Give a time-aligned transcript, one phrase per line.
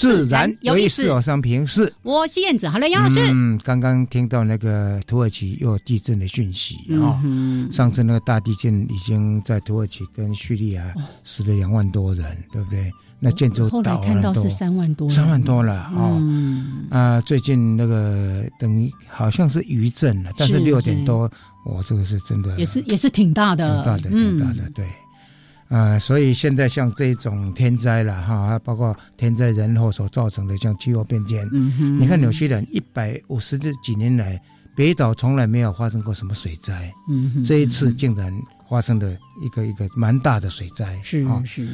[0.00, 2.66] 自然有意思，我上平是，我是燕子。
[2.68, 7.20] 好了，杨老师，嗯，刚刚听到那个土耳其又有地震的讯息啊，
[7.70, 12.90] 上次那个大地震已经在土耳其跟叙利亚死了两万多人，对不对？
[13.22, 16.22] 那建筑后来看到是三万多，三万多了啊！
[16.88, 21.30] 啊，最近那个等于好像是余震了，但是六点多，
[21.66, 24.86] 我，这个是真的，也是也是挺大的，挺大的，挺大的，对。
[25.70, 34.40] 啊，所以现在像这种天灾了哈，包括天灾人祸所造成的像气候变迁，嗯你看纽西兰一百五十这几年来，
[34.74, 38.32] 北岛从来没有发生过什么水灾，嗯，这一次竟然
[38.68, 41.68] 发生了一个一个蛮大的水灾，是是。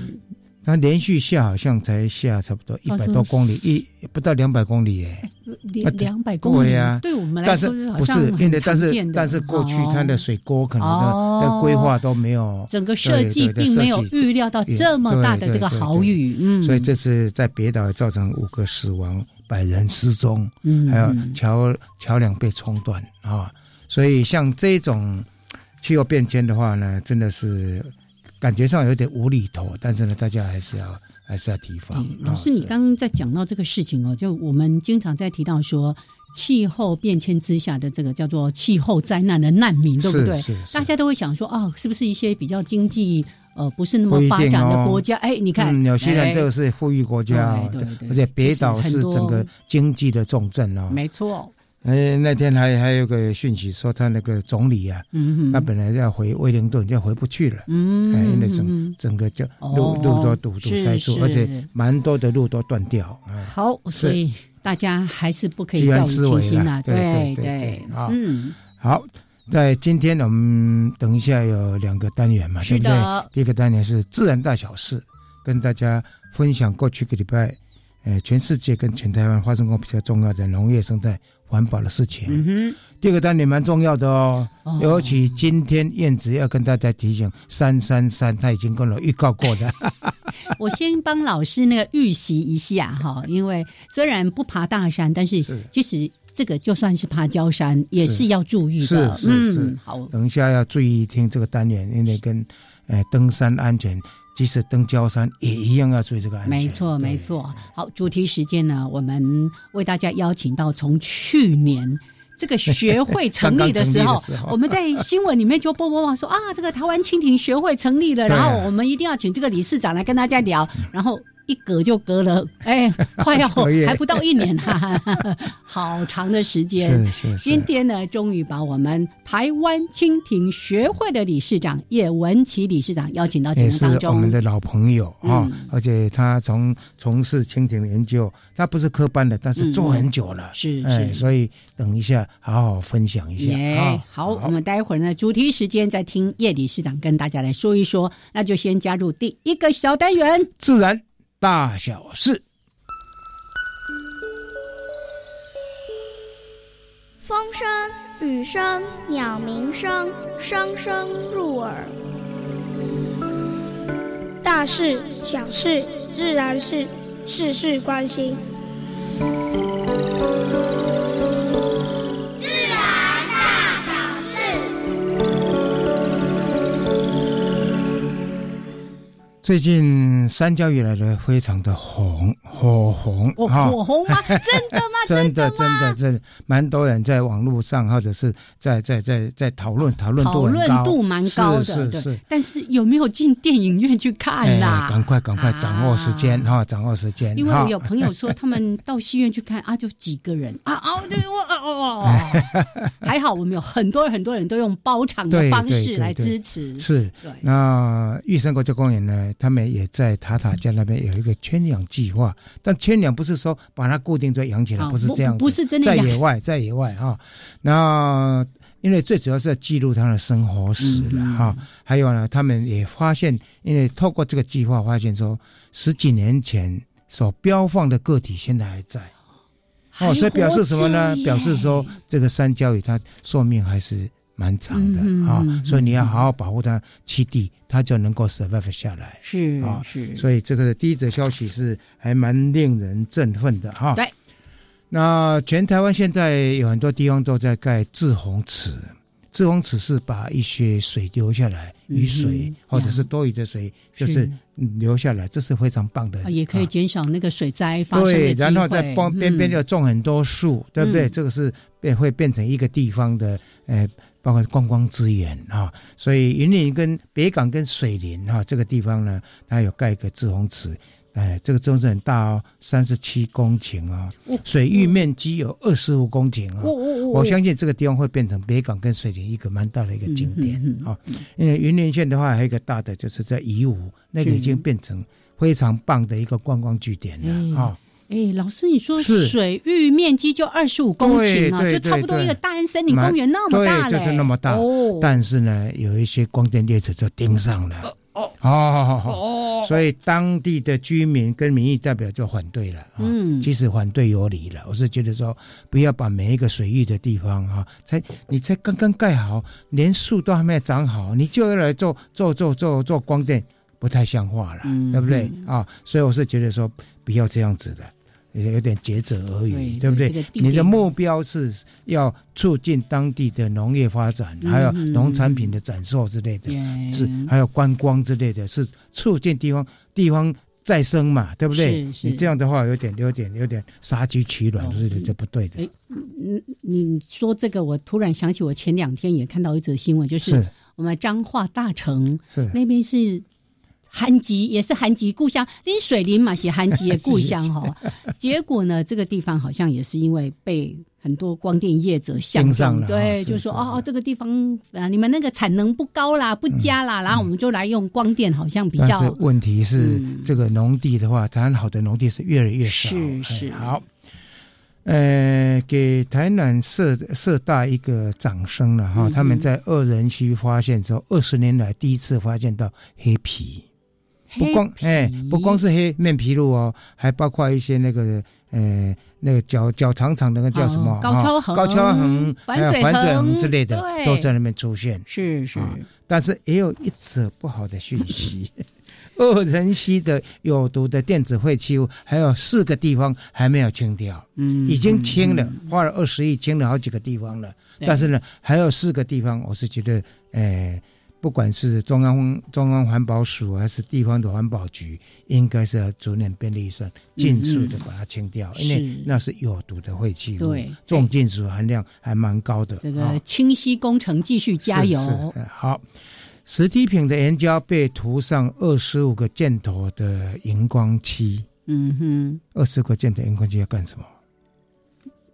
[0.62, 5.26] 它连续下好像才下差不多一百多公里，一不到两百公里耶。
[5.72, 23.53] 两两百公里呀，对我们来说不是，因为但是但是过去它的水沟可能的的规划都没有，整个设计并没有预料到这么大的这个豪雨，嗯，所以这次在别岛造成五个死亡，百人失踪，嗯，还有桥桥梁被冲断啊，
[23.89, 25.25] 所以像这种
[25.80, 27.84] 气候变迁的话呢，真的是。
[28.39, 32.07] 感觉上有点无厘头，但是呢，大家还是要还是要提防。
[32.20, 35.95] 老师，你刚刚在讲到这个事情哦，就我们经常在提到说，
[36.35, 40.41] 气候变迁之下的这个叫做气候灾难的难民，对不对？
[40.73, 43.25] 大家都会想说啊，是不是一些比较经济
[43.57, 45.17] 呃不是那么发展的国家？
[45.17, 51.51] 哎，你看，纽西兰这个是富裕国家，对对，而且别岛是整个经济的重镇哦，没错。
[51.83, 55.01] 哎，那天还还有个讯息说，他那个总理啊，
[55.53, 57.63] 他本来要回威灵顿，就回不去了。
[57.69, 63.17] 嗯，因为整整个就路路都堵堵塞住，而且蛮多的路都断掉。
[63.48, 66.83] 好，所以大家还是不可以掉以轻心啊。
[66.83, 69.01] 对对对，嗯，好，
[69.48, 72.92] 在今天我们等一下有两个单元嘛，对不对？
[73.33, 75.01] 第一个单元是自然大小事，
[75.45, 77.57] 跟大家分享过去个礼拜，
[78.03, 81.17] 呃，全世界跟全台湾发生过比较重要的农业生态。
[81.46, 82.27] 环保的事情。
[82.29, 84.48] 嗯哼，第二个单元蛮重要的哦，
[84.80, 89.73] 尤其今天燕子要跟大家提醒，三三三他已经跟我预告过的。
[90.58, 99.17] 我先帮老师那个预习一下哈，因为虽然不爬大山，但是其实这个就算是爬焦山，也是要注意的。
[99.17, 102.45] 是是是，好，等一下要注意听这个单元，因为跟
[102.89, 104.01] 呃登山安全。
[104.36, 106.51] 即使登高山也一样要注意这个安全。
[106.51, 107.52] 没错，没错。
[107.74, 111.98] 好，主题时间呢，我们为大家邀请到从去年
[112.39, 121.18] 这个学会成立的时候， 我们在新闻里面就播播报说啊，这个台湾蜻蜓学会成立了，然后我们一定要请这个理事长来跟大家聊，然后。
[121.46, 125.01] 一隔就隔了，哎， 快要还不到一年哈，
[125.64, 126.89] 好长的时间。
[126.89, 127.45] 是是是。
[127.45, 134.14] 今天呢，终于把我们台湾蜻蜓学会的理事长叶文琪理事长邀请到节目当中。
[134.14, 140.50] 我们的老朋友啊，而且他从从事蜻蜓研究，他不是科班的，但是做很久了。
[140.52, 141.12] 是是。
[141.12, 143.52] 所以等一下好好分享一下。
[143.56, 148.11] 哎，好，我们待会儿呢，主题时间再听叶理事长跟大家来说一说。
[148.32, 151.00] 那就先加入第一个小单元，自然。
[151.38, 152.43] 大小事，
[157.27, 157.69] 风声、
[158.27, 160.11] 雨声、鸟鸣声，
[160.41, 161.87] 声声入耳。
[164.43, 166.87] 大事、小事、自然是，
[167.27, 168.35] 事事关心。
[179.47, 184.21] 最近三焦鱼来的非常的红火红，火红吗？
[184.27, 184.39] 真
[184.73, 184.99] 的吗？
[185.07, 192.19] 真的，真的，真的，蛮多人在网络上或者是在在在在讨论，讨论讨论度蛮高的，是是是。
[192.29, 194.89] 但是有没有进电影院去看呐？
[194.91, 197.39] 赶快赶快掌握时间哈，掌握时间。
[197.39, 202.05] 因为我有朋友说他们到戏院去看啊，就几个人啊 啊，对我
[203.01, 206.77] 还好我们有很多很多人都用包场的方式来支持。
[206.81, 207.09] 是，
[207.43, 212.35] 那玉山国家公园呢，他们也在塔塔家那边有一个圈养计划。
[212.62, 217.19] 但圈养不是说把它固定在养起来，不是这样子，不是真的在野外，在野外哈。
[217.62, 218.47] 那
[218.81, 221.56] 因为最主要是在记录他的生活史了哈。
[221.85, 225.38] 还有呢，他们也发现，因为透过这个计划发现说，
[225.73, 229.00] 十几年前所标放的个体现在还在。
[229.99, 231.17] 哦，所以表示什么呢？
[231.25, 234.09] 表示说这个山椒鱼它寿命还是。
[234.38, 239.19] 蛮长的啊，所以你要好好保护它栖地，它就能够 survive 下来。
[239.23, 240.15] 是啊，是。
[240.15, 243.94] 所以这个第一则消息是还蛮令人振奋的哈。
[243.94, 244.06] 对。
[244.91, 248.73] 那全台湾现在有很多地方都在盖滞洪池，
[249.33, 256.31] 滞洪池是把一些水流下来，雨水或者是多余的水，就是流下来，这是非常棒的。
[256.31, 261.09] 也可以减少那个水灾发生的对，然后在边边边要种很多树，对不对？
[261.09, 261.50] 这个是
[261.81, 263.88] 变会变成一个地方的呃。
[264.26, 270.76] 包括观光资源啊，所以云林跟北港跟水林哈这个地方呢，它有盖一个滞洪池，
[271.12, 274.12] 哎，这个池很大哦，三十七公顷啊，
[274.43, 280.99] 水域面积有二十五公顷啊，我相信这个地方会变成北港跟水林一个蛮大的一个景点啊。
[281.37, 285.05] 因为云林县的话，还有一个大的就是在宜武，那个已经变成
[285.38, 287.78] 非常棒的一个观光据点了啊。
[288.08, 294.53] 哎，老师，你说水域面积就二十五公顷啊，就差不多一个大安森林公园那么大嘞，就是那么大。
[294.53, 297.97] 哦，但是呢，有一些光电列车就盯上了。
[298.14, 302.87] 哦哦哦，所以当地的居民跟民意代表就反对了。
[302.99, 304.64] 嗯，其实反对有理了。
[304.67, 305.37] 我是觉得说，
[305.69, 313.44] 不要把每一个水域的地方哈，才你才刚刚盖好，连树都还没有长好，你就要来做做做做做光电，
[313.79, 314.62] 不太像话了，
[314.93, 315.67] 对不对啊？
[315.85, 316.70] 所以我是觉得说，
[317.05, 317.85] 不要这样子的。
[318.37, 320.25] 也有点竭泽而已，对不对？
[320.35, 321.50] 你的目标是
[321.87, 326.53] 要促进当地的农业发展，还有农产品的展售之类的，
[326.93, 331.83] 是还有观光之类的，是促进地方地方再生嘛，对不对？
[332.03, 335.67] 你这样的话有点有点有点杀鸡取卵，是这不对的。
[335.88, 343.23] 嗯，你说这个，我突然想起，我前两天也看到一则新闻，就是我们彰化大城是那边是。
[343.88, 347.75] 韩籍也是韩籍故乡，林水林嘛是韩籍的故乡哈。
[348.19, 358.87] 结果呢，这个地方好像也是因为被很多光电业者相上了，对，就说哦，这个地方啊，你们那个产能不高啦，不加啦，然后我们就来用光电，好像比较。
[358.88, 362.91] 但是问题是，这个农地的话，台湾好的农地是越来越少。
[362.91, 363.81] 是是好，
[364.83, 369.09] 呃，给台南社社大一个掌声了哈。
[369.09, 373.62] 他们在二人区发现之后，二十年来第一次发现到黑皮。
[374.38, 380.99] 不光哎，不光是黑面皮鹭哦，还包括一些那个呃，那个脚脚长长的那个叫什么？
[381.03, 382.83] 高跷横、高跷横、反嘴
[383.15, 385.00] 横之类的，都在那边出现。
[385.05, 385.59] 是是，
[386.06, 388.50] 但是也有一则不好的讯息：
[389.19, 394.25] 二人溪的有毒的电子废弃物还有四个地方还没有清掉。
[394.37, 397.53] 嗯，已经清了，花了二十亿清了好几个地方了。
[397.81, 400.03] 但是呢，还有四个地方，我是觉得，
[400.33, 400.81] 哎。
[401.26, 404.96] 不管是中央中央环保署还是地方的环保局，
[405.26, 412.76] 应该是要逐年变预算，尽速的把它清掉，因为那是有毒的废弃物，对，重金属含量还蛮高的。
[412.76, 415.00] 这个清晰工程继续加油。
[415.35, 415.80] 是好，
[416.45, 421.45] 实体品的岩胶被涂上二十五个箭头的荧光漆。
[421.66, 424.04] 嗯哼，二十个箭头荧光漆要干什么？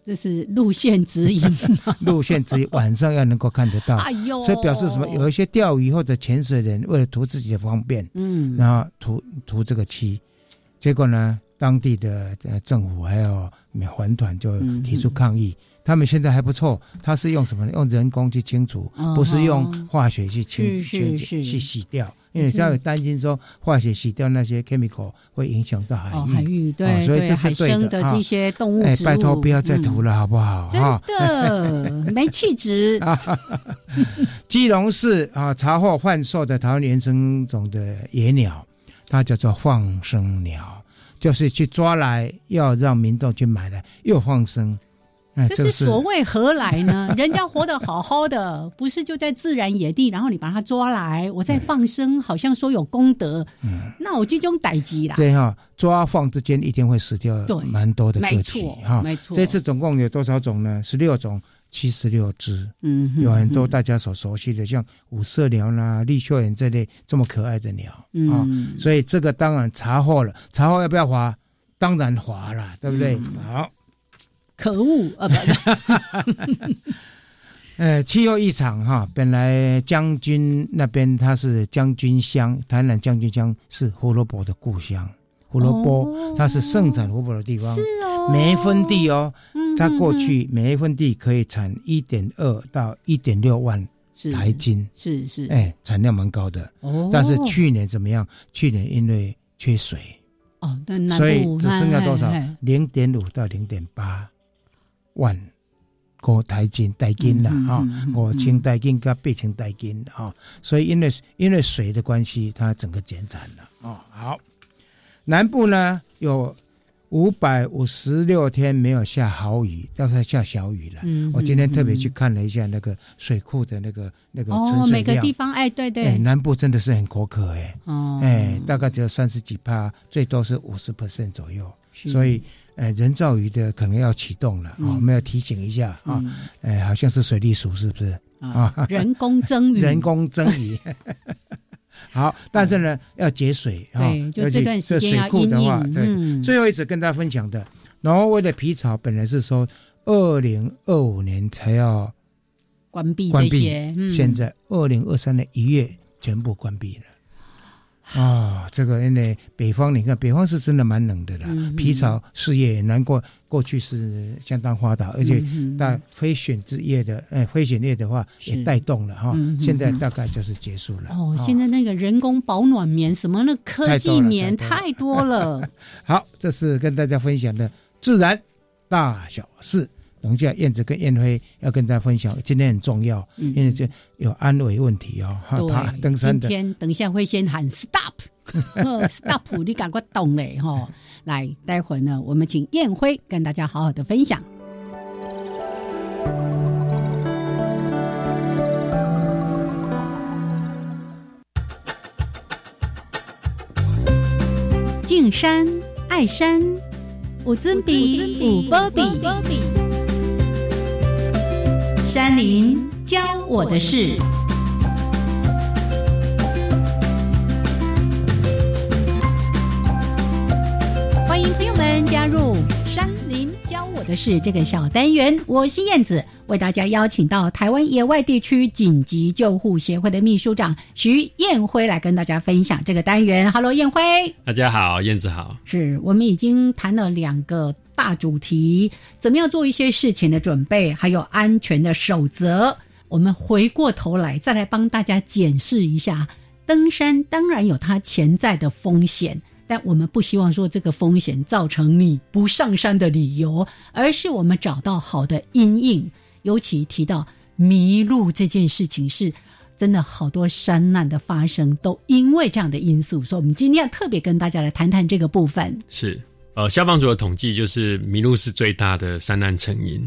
[0.05, 1.43] 这是路线指引
[2.01, 5.09] 路线指引晚上要能够看得到，哎呦，所以表示什么？
[5.09, 10.21] 有一些钓鱼或者潜水人为了图自己的方便，嗯，然后涂涂这个漆，
[10.79, 13.49] 结果呢，当地的政府还有
[13.91, 15.57] 环团就提出抗议。
[15.85, 17.69] 他们现在还不错，他是用什么？
[17.73, 22.13] 用人工去清除，不是用化学去清去去洗掉。
[22.33, 28.03] 因为这样担心说化学洗掉那些 chemical 会影响到海域，海域对，所以这是对的。
[28.11, 30.71] 这些动物，哎，拜托不要再涂了，好不好？
[30.73, 33.01] 真的没气质。
[34.49, 38.67] 基隆市啊，查获贩售的台湾原生种的野鸟，
[39.09, 40.83] 它叫做放生鸟，
[41.21, 44.79] 就是去抓来要让民众去买的，又放生。
[45.49, 47.13] 这是所谓何来呢？
[47.17, 53.47] 人家活得好好的，不是就在自然野地，然后你把它抓来，我再放生，好像说有功德。
[53.63, 59.01] 嗯，那我这种逮鸡啦，这哈抓放之间一定会死掉，对，蛮多的个体哈。
[59.03, 60.83] 没错，这次总共有多少种呢？
[60.83, 62.69] 十六种，七十六只。
[62.83, 67.91] 嗯，有很多大家所熟悉的，像五色鸟啦、绿绣眼这类这么可爱的鸟
[68.31, 68.47] 啊。
[68.79, 71.35] 所以这个当然查获了，查获要不要罚？
[71.79, 73.19] 当然罚了，对不对？
[73.51, 73.67] 好。
[74.63, 75.29] 可恶啊！
[75.29, 75.35] 不，
[77.79, 79.09] 呃，气候异常哈。
[79.13, 85.09] 本来将军那边它是将军乡，台南将军乡是胡萝卜的故乡。
[85.49, 88.31] 胡萝卜它是盛产胡萝卜的地方，是哦。
[88.33, 89.35] 每一分地哦，
[89.77, 93.87] 它过去每一分地可以产一点二到一点六万
[94.33, 96.71] 台斤，是是，哎，产量蛮高的。
[96.81, 98.27] 哦，但是去年怎么样？
[98.53, 99.99] 去年因为缺水
[100.61, 100.79] 哦，
[101.19, 102.33] 所以只剩下多少？
[102.61, 104.29] 零点五到零点八。
[105.15, 105.39] 万
[106.21, 113.99] 个台金代金了哈，五千代金跟八千代金啊，所以因为因为水的关系，它整个减产了哦。
[114.09, 114.39] 好，
[115.25, 116.55] 南部呢有
[117.09, 121.03] 五百五十六天没有下好雨，要是下小雨了。
[121.35, 132.41] 我今天特别去看了一下那个水库的那个那个存水量，每个地方哎，对对，哎，南部真的是很口渴哎，哦，哎，大概只有三十几帕，最多是五十 percent 左右，所以。
[132.77, 136.23] 呃，人造鱼的可能要启动了啊，我们要提醒一下啊，
[136.63, 138.19] 哎，好像是水利署是不是？
[138.41, 138.87] 啊？
[138.89, 140.79] 人工增鱼，人工增鱼，
[142.11, 144.01] 好，但是呢，要节水啊，
[144.33, 147.67] 就这段时间库的话，对，最后一次跟大家分享的，
[148.01, 149.69] 挪威的皮草本来是说
[150.07, 152.13] 二零二五年才要
[152.91, 155.89] 关闭关闭，现在二零二三年一月
[156.21, 157.05] 全部关闭了。
[158.15, 161.47] 啊，这个因为北方，你看北方是真的蛮冷的啦。
[161.77, 165.43] 皮草事业也难过，过去是相当发达，而且
[165.79, 169.35] 那非选之业的，哎，非选业的话也带动了哈。
[169.59, 171.11] 现在大概就是结束了。
[171.11, 175.67] 哦，现在那个人工保暖棉什么那科技棉太多了。
[176.05, 178.39] 好，这是跟大家分享的自然
[178.89, 179.89] 大小事。
[180.23, 183.89] 等一下，燕子跟燕飞要跟大家分享，今天很重要，因为这
[184.19, 185.37] 有安危问题哦。
[185.51, 186.49] 对，登山的。
[186.49, 190.87] 今天等一下会先喊 stop，stop， 你赶快懂嘞哈！
[191.25, 194.41] 来，待会儿呢，我们请燕辉跟大家好好的分享。
[205.03, 205.67] 敬山
[206.09, 206.63] 爱山，
[207.45, 209.03] 五尊比五波比。
[212.13, 214.19] 山林教我的事。
[224.05, 225.39] 的事”这个小单元。
[225.47, 233.51] 我是燕子，为大家邀请到台湾野外地区紧急救护协会的秘书长徐燕辉来跟大家分享这个单元。
[233.53, 234.03] Hello，燕辉，
[234.45, 235.29] 大家好，燕子。
[235.29, 235.57] 好。
[235.65, 237.75] 是我们已经谈了两个。
[237.95, 242.75] 大主题怎么样做一些事情的准备，还有安全的守则。
[243.09, 246.27] 我们回过头来再来帮大家检视一下，
[246.65, 256.11] 登山当然有它潜在的风险，但我们不希望说这个风险造成你不上山的理由，而是我们找到好的阴影。
[256.43, 257.27] 尤其提到
[257.57, 259.33] 迷路这件事情，是
[259.77, 265.79] 真的好多山难的发生都因为这样的因素，所以我们今天要特别跟大家来谈谈这个部分。
[265.89, 266.21] 是。
[266.55, 270.07] 呃，消防组的统计就是迷路是最大的山难成因。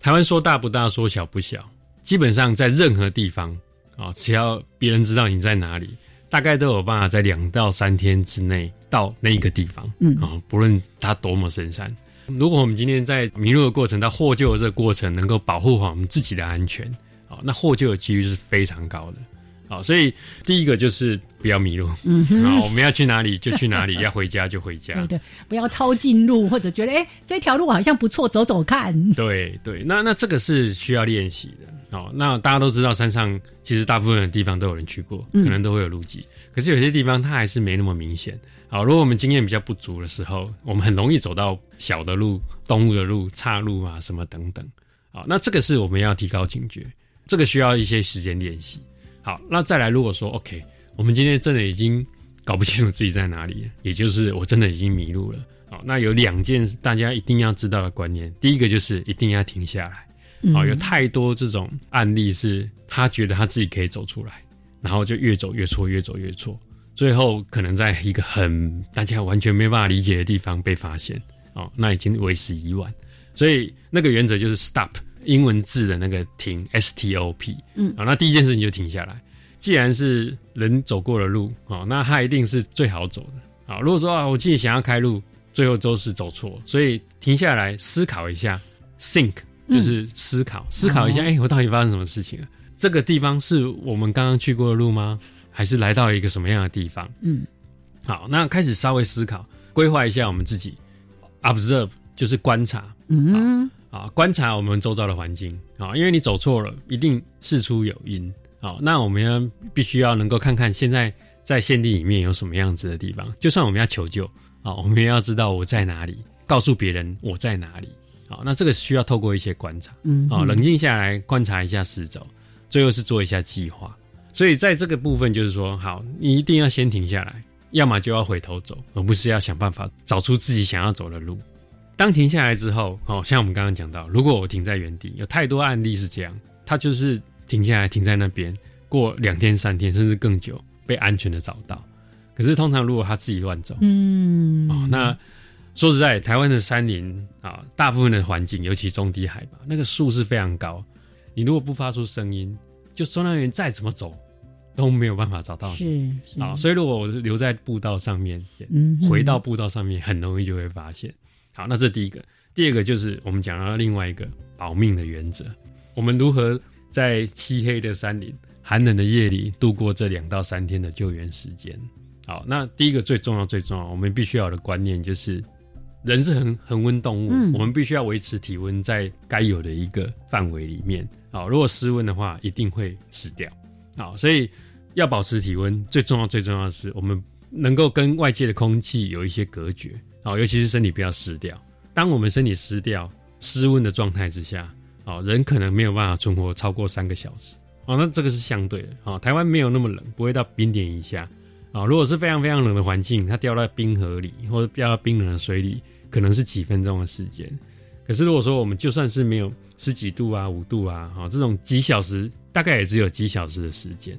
[0.00, 1.64] 台湾说大不大，说小不小，
[2.02, 3.56] 基本上在任何地方
[3.96, 5.90] 啊，只要别人知道你在哪里，
[6.28, 9.92] 大概都有办法在两到三天之内到那一个地方。
[9.98, 11.90] 嗯啊，不论它多么深山，
[12.26, 16.86] 如果我们今天在迷路的过程到获救的这个过程能够保护好我们自己的安全，
[17.28, 19.18] 啊，那获救的几率是非常高的。
[19.66, 20.12] 好，所以
[20.44, 21.90] 第一个就是不要迷路。
[22.04, 24.94] 嗯，好，我们要去哪里就去哪里， 要回家就回家。
[24.94, 28.94] 对对，不要抄近路，或者觉得哎这条路好像不错，走走看。
[29.14, 31.72] 对对，那那这个是需要练习的。
[31.90, 36.24] 好，那大家都知道山上其实大部分的地方都有人去过，可能都会有路迹。
[36.54, 38.38] 可是有些地方它还是没那么明显。
[38.74, 44.68] 好，如果我们经验比较不足的时候，我们很容易走到小的路、动物的路、岔路啊什么等等。
[45.12, 46.84] 好，那这个是我们要提高警觉，
[47.28, 48.80] 这个需要一些时间练习。
[49.22, 50.60] 好，那再来，如果说 OK，
[50.96, 52.04] 我们今天真的已经
[52.42, 55.38] 搞不清楚自己在哪里，也就是我真的已经迷路了。
[55.70, 60.52] 好，那有两件大家一定要知道的观念，第一个就是一定要停下来。
[60.52, 64.42] 好，有太多这种案例是他觉得他自己可以走出来，
[64.80, 66.58] 然后就越走越错，越走越错，
[66.94, 71.20] 最后可能在一个很大家完全没办法理解的地方被发现。
[71.54, 72.92] 哦，那已经为时已晚。
[73.34, 74.90] 所以那个原则就是 stop，
[75.24, 77.56] 英文字的那个停，S T O P。
[77.74, 79.20] 嗯，啊，那第一件事情就停下来。
[79.58, 83.72] 既然是人走过的路，哦，那它一定是最好走的。
[83.72, 85.22] 啊，如果说啊，我自己想要开路，
[85.52, 88.60] 最后都是走错，所以停下来思考一下
[89.00, 89.32] ，think
[89.68, 92.48] 就是思考，思考一下，哎，我到底发生什么事情了？
[92.76, 95.18] 这个地方是我们刚刚去过的路吗？
[95.56, 97.08] 还是来到一个什么样的地方？
[97.20, 97.46] 嗯，
[98.04, 100.74] 好，那开始稍微思考，规划一下我们自己
[101.42, 108.34] ，observe 就是观察，嗯，啊，观察我们周遭的环境啊，因为你走错了，一定事出有因。
[108.60, 109.40] 好，那我们要
[109.72, 111.12] 必须要能够看看现在
[111.44, 114.24] 在限定里面有什么样子的地方，就算我们要求救
[114.62, 117.88] 啊，我们也要知道我在哪里，告诉别人我在哪里。
[118.26, 122.26] 好，那这个需要透过一些观察，嗯，啊，冷静下来观察一下四周，
[122.68, 123.96] 最后是做一下计划。
[124.34, 131.38] 所以在这个部分，就是说，好，你一定要先停下来，要么就要回头走，而不是要想办法找出自己想要走的路。
[131.96, 136.36] 当停下来之后，哦，像我们刚刚讲到，如果我停在原地，有太多案例是这样，
[136.66, 138.52] 他就是停下来，停在那边，
[138.88, 141.80] 过两天、三天，甚至更久，被安全的找到。
[142.34, 145.16] 可是通常如果他自己乱走，嗯，哦，那
[145.76, 150.84] 说实在，台湾的山林啊，大部分的环境，尤其中低海拔，那个树是非常高，
[151.34, 152.58] 你如果不发出声音，
[152.96, 154.12] 就收纳员再怎么走。
[154.76, 161.12] 都没有办法找到你，是啊，所以如果我留在步道上面，嗯，回到步道上面，很容易就会发现。
[161.52, 162.22] 好，那这第一个，
[162.54, 165.44] 第二个就是我们讲到另外一个保命的原则，
[165.94, 171.78] 我们如何在漆黑的山林、寒冷的夜里度过这两到三天的救援时间？
[172.26, 175.42] 好，那第一个最重要、最重要，我们必须要的观念就是，
[176.02, 181.08] 人是恒恒温动物，我们必须要维持体温在该有的一个范围里面。
[181.30, 183.48] 好，如果失温的话，一定会死掉。
[183.96, 184.50] 好，所以
[184.94, 189.90] 要保持体温，最重要、最重要的是，我们能够跟外界的空气有一些隔绝。
[190.22, 191.60] 好，尤其是身体不要湿掉。
[191.92, 193.08] 当我们身体湿掉、
[193.40, 194.72] 失温的状态之下，
[195.04, 197.54] 哦，人可能没有办法存活超过三个小时。
[197.86, 198.88] 哦，那这个是相对的。
[199.04, 201.28] 哦，台湾没有那么冷，不会到冰点以下。
[201.72, 207.50] 啊，如果是非常非常冷的环境，它掉到冰河里或者掉到冰冷的水里，可能是几分钟的时间。
[208.06, 212.30] 可是如果说我们就算是没有十几度啊、五度啊，哈，这种几小时。
[212.54, 214.16] 大概也只有几小时的时间。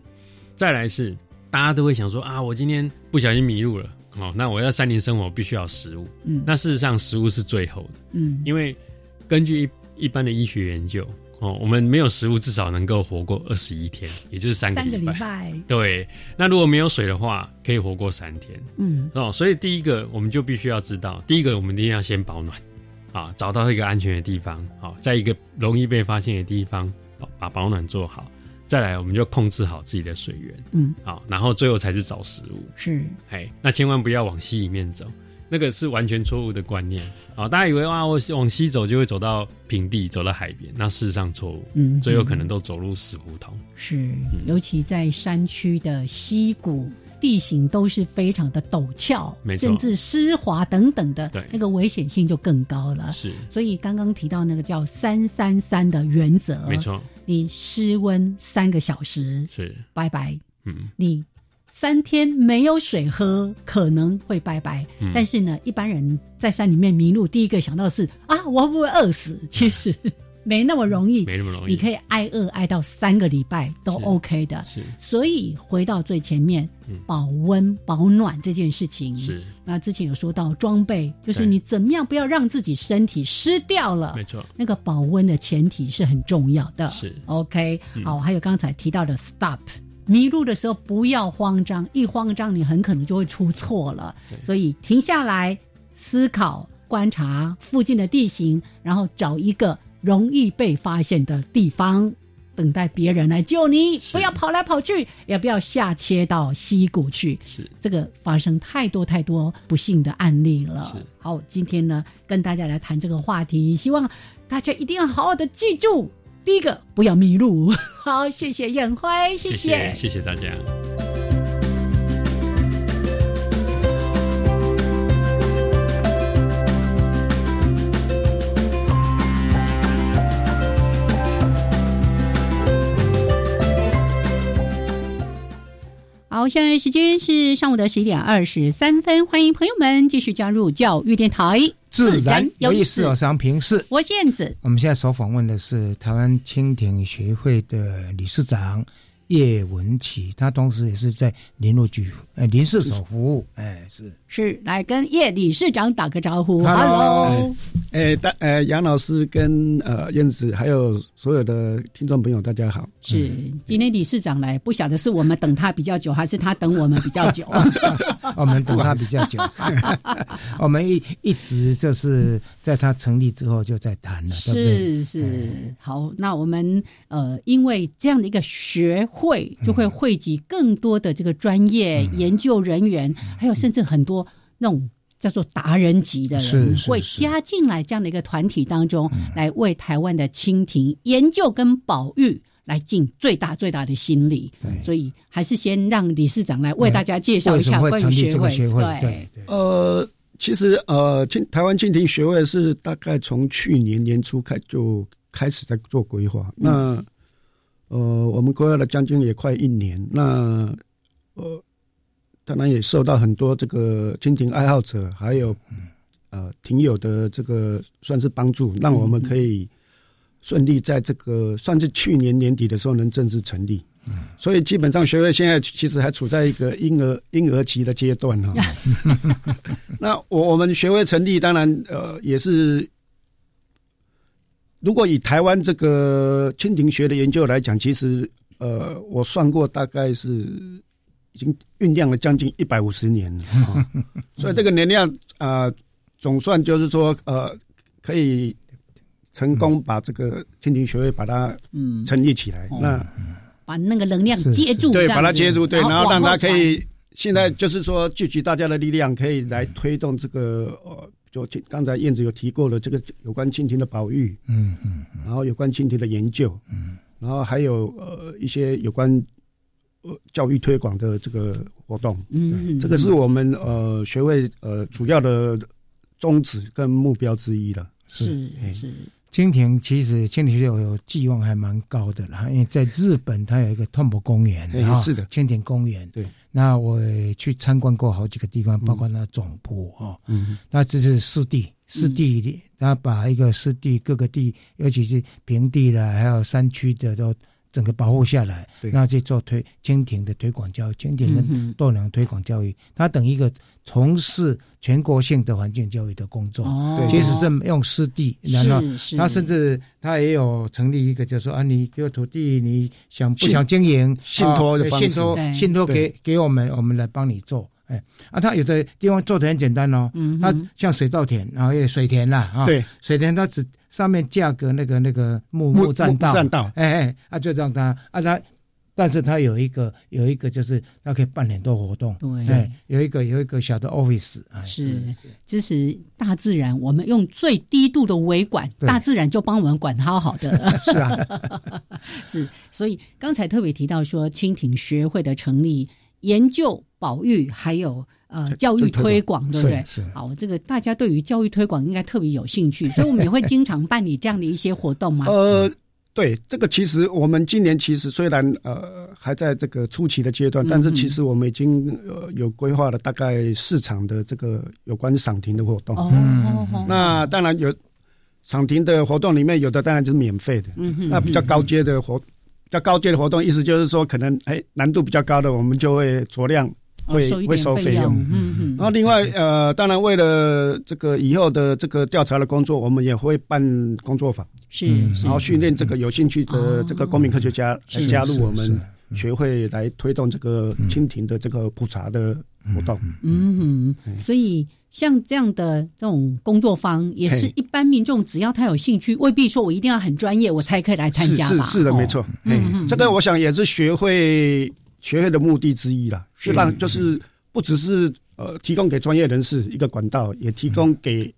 [0.56, 1.16] 再来是，
[1.50, 6.08] 大家都会想说啊，我今天不小心迷路了，哦，那我要山林生活必须要食物。
[6.24, 8.00] 嗯，那事实上食物是最后的。
[8.14, 8.76] 嗯，因为
[9.28, 9.64] 根据
[9.98, 11.06] 一一般的医学研究，
[11.40, 15.54] 哦，我们没有食物至少能够活过二十一天，也就是三个礼拜。
[15.68, 18.58] 对，那如果没有水的话，可以活过三天。
[18.78, 22.58] 嗯，哦，所以第一个我们就必须要知道，第一个我们一定要先保暖，
[23.12, 26.92] 啊，找到一个安全的地方，好，在一个容易被发现的地方。
[27.40, 28.30] 把保暖做好，
[28.68, 35.06] 再来我们就控制好自己的水源，嗯，好，然后最后才是找食物，是，哎，那千万不要往西里面走，
[35.50, 37.04] 那个是完全错误的观念，
[37.36, 44.10] 啊，大家以为哇，我往西走就会走到平地，走到海边，那事实上错误，嗯，最有可能都走入死胡同，是，
[44.46, 46.92] 尤其在山区的溪谷。
[47.26, 53.12] 地形都是非常的陡峭，甚至湿滑等等的，那个危险性就更高了。
[53.12, 59.76] 是，所以刚刚提到那个叫三三三的原则，没错，你失温三个小时是。
[59.92, 61.26] 拜拜，嗯，你
[61.72, 69.36] 三天没有水喝可能会拜拜，但是呢，一般人在山里面迷路，第一个想到是啊，我会不会饿死？
[69.50, 69.92] 其实。
[70.46, 71.72] 没那么容易，没那么容易。
[71.72, 74.64] 你可以挨饿挨到三个礼拜都 OK 的。
[74.64, 76.70] 是，所以回到最前面，
[77.08, 79.44] 保温保暖这件事情是。
[79.66, 84.14] 那之前有说到装备，就是你怎么样不要让自己身体湿掉了。
[84.16, 86.88] 没错，那个保温的前提是很重要的。
[86.90, 87.82] 是 OK。
[88.04, 89.60] 好，还有刚才提到的 Stop，
[90.06, 94.16] 迷路的时候不要慌张，一慌张你很可能就会出错了。
[94.46, 95.58] 所以停下来
[95.96, 99.76] 思考、观察附近的地形，然后找一个。
[100.06, 102.14] 容易被发现的地方，
[102.54, 103.98] 等待别人来救你。
[104.12, 107.40] 不要跑来跑去，也不要下切到溪谷去。
[107.44, 110.86] 是这个发生太多太多不幸的案例了。
[110.86, 114.08] 是好，今天呢，跟大家来谈这个话题，希望
[114.48, 116.12] 大家一定要好好的记住。
[116.46, 117.74] 第一个，不要迷路。
[118.04, 121.05] 好，谢谢燕辉，谢谢，谢谢大家。
[136.46, 143.04] 好，现在时间是上午的十一点二十三分，欢迎朋友们继续加入教育电台，自然有意思。
[143.08, 144.56] 我是平是，我是燕子。
[144.62, 148.86] 我们现在所访问的是台湾蜻蜓学会的理事长
[149.30, 157.56] 叶文琪，他同时也是在林务局呃林事所服务，哎是是来跟叶理事长打个招呼，Hello，
[157.92, 163.32] 哎大呃杨老师跟呃燕子还有所有的听众朋友大家好，是
[163.64, 167.48] 今天理事长来，不晓得是我们等他比较久，还是他等我们比较久，
[168.36, 169.40] 我们等他比较久，
[170.60, 175.50] 我们一一直就是在他成立之后就在谈了，是是。
[175.80, 179.08] 好，那我们呃因为这样的一个学。
[179.12, 184.25] 会就会汇集更多的这个专业研究人员，还有甚至很多
[184.58, 194.52] 那种叫做达人级的人，会加进来这样的一个团体当中，来为台湾的蜻蜓研究跟保育来尽最大最大的心力。
[194.84, 198.38] 所以还是先让理事长来为大家介绍一下关于学
[198.70, 199.00] 会。
[199.02, 206.52] 对，呃，其实呃，蜻台湾蜻蜓学会是大概从去年年初开就开始在做规划。
[206.56, 207.04] 那
[207.88, 210.76] 呃，我们规划了将近也快一年，那
[211.36, 211.64] 呃，
[212.46, 215.54] 当然也受到很多这个蜻蜓爱好者还有
[216.30, 219.68] 呃听友的这个算是帮助，让我们可以
[220.42, 223.84] 顺利在这个算是去年年底的时候能正式成立。
[224.38, 228.54] 所以基本上学会现在其实还处在一个婴儿婴儿期的阶段哈。
[230.00, 232.88] 那我我们学会成立，当然呃也是。
[234.82, 238.30] 如果以台湾这个蜻蜓学的研究来讲，其实
[238.60, 240.46] 呃，我算过，大概是
[241.36, 243.86] 已经酝酿了将近一百五十年了，
[244.38, 245.70] 所以这个能量啊，
[246.18, 247.54] 总算就是说呃，
[248.02, 248.56] 可以
[249.34, 252.06] 成功把这个蜻蜓学会把它嗯。
[252.06, 253.06] 成立起来，那
[253.66, 256.82] 把那个能量接住，对，把它接住，对，然后让它可以
[257.16, 261.10] 现在就是说聚集大家的力量，可以来推动这个呃。
[261.32, 269.35] 就刚才燕子有提过了，这个有关蜻蜓的保育，嗯嗯，然后有关蜻蜓的研究，嗯，然后还有呃一些有关呃
[270.32, 275.58] 教育推广的这个活动，嗯，这个是我们呃学会呃主要的
[276.18, 277.90] 宗旨跟目标之一了。
[278.08, 278.94] 是是，
[279.32, 284.70] 蜻蜓其实蜻蜓有有寄望还蛮高的啦，因为在日本它有一个团博公园，
[285.02, 286.26] 是的，蜻蜓公园，对。
[286.52, 287.00] 那我
[287.38, 290.18] 去参观过好几个地方，包括那总部哦。
[290.28, 297.34] 嗯，那这是湿地，湿地里，他把一个湿地各个地，尤其是平地的，还有山区的都。
[297.76, 303.52] 整个保护下来，那去做推蜻蜓的推广教育，蜻蜓跟豆娘推广教育，它等一个
[303.84, 306.66] 从事全国性的环境教育的工作。
[306.66, 308.82] 哦，其实是用湿地，然后
[309.18, 317.70] 他甚至他也有成立一个，就说啊，你有土地，你想不想经营，信托的信托信托给给我们，我们来帮你做。
[317.88, 328.42] 哎，啊，他有的地方做的很简单哦，嗯，他像水稻田，然后也水田啦，啊，对，水田它只上面架个那个那个木木栈道，栈道，哎哎，啊，就让他啊他，
[328.96, 332.16] 但是他有一个有一个就是他可以办很多活动，
[332.48, 335.00] 对，有一个有一个小的 office 啊，是，
[335.46, 341.16] 支持大自然，我们用最低度的维管，大自然就帮我们管好好的，是啊，
[342.26, 345.88] 是，所以刚才特别提到说蜻蜓学会的成立。
[346.22, 349.84] 研究、保育，还有呃教育推广，对不对？
[349.86, 350.04] 是。
[350.12, 355.28] 好，这个大家对于教育推广应该特别有兴趣， 所以我们也会经常办理这样的一些活动嘛。
[355.28, 355.70] 呃，
[356.16, 365.96] 对，这个其实我们今年其实虽然呃还在这个初期的阶段，但是其实我们已经呃有规划了大概市场的这个有关赏停的活动。
[365.96, 366.86] 哦。
[366.88, 367.72] 那当然有
[368.42, 372.20] 赏停的活动里面有的当然就是免费的，嗯那比较高阶的活。
[372.72, 376.68] 较高阶的活动，意思就是说，可能哎难度比较高的，我们就会酌量
[377.06, 378.14] 会会收费用。
[378.32, 378.76] 嗯嗯。
[378.78, 383.62] 然后另外呃，当然为了这个以后的这个调查的工作，我们也会办
[384.04, 384.88] 工作坊，是，
[385.24, 388.80] 然后训练这个有兴趣的这个公民科学家来加入我们
[389.14, 392.36] 学会，来推动这个蜻蜓的这个普查的
[392.74, 393.00] 活动。
[393.22, 394.68] 嗯，所以。
[394.96, 401.66] 像这样的这种工作坊，也是一般民众只要他有兴趣，未必说我一定要很专业，我才可以来参加吧？
[401.66, 402.26] 是是的，没错。
[402.46, 404.72] 嗯，这个我想也是学会
[405.06, 411.32] 学会的目的之一啦，是让就是不只是呃提供给专业人士一个管道，也提供给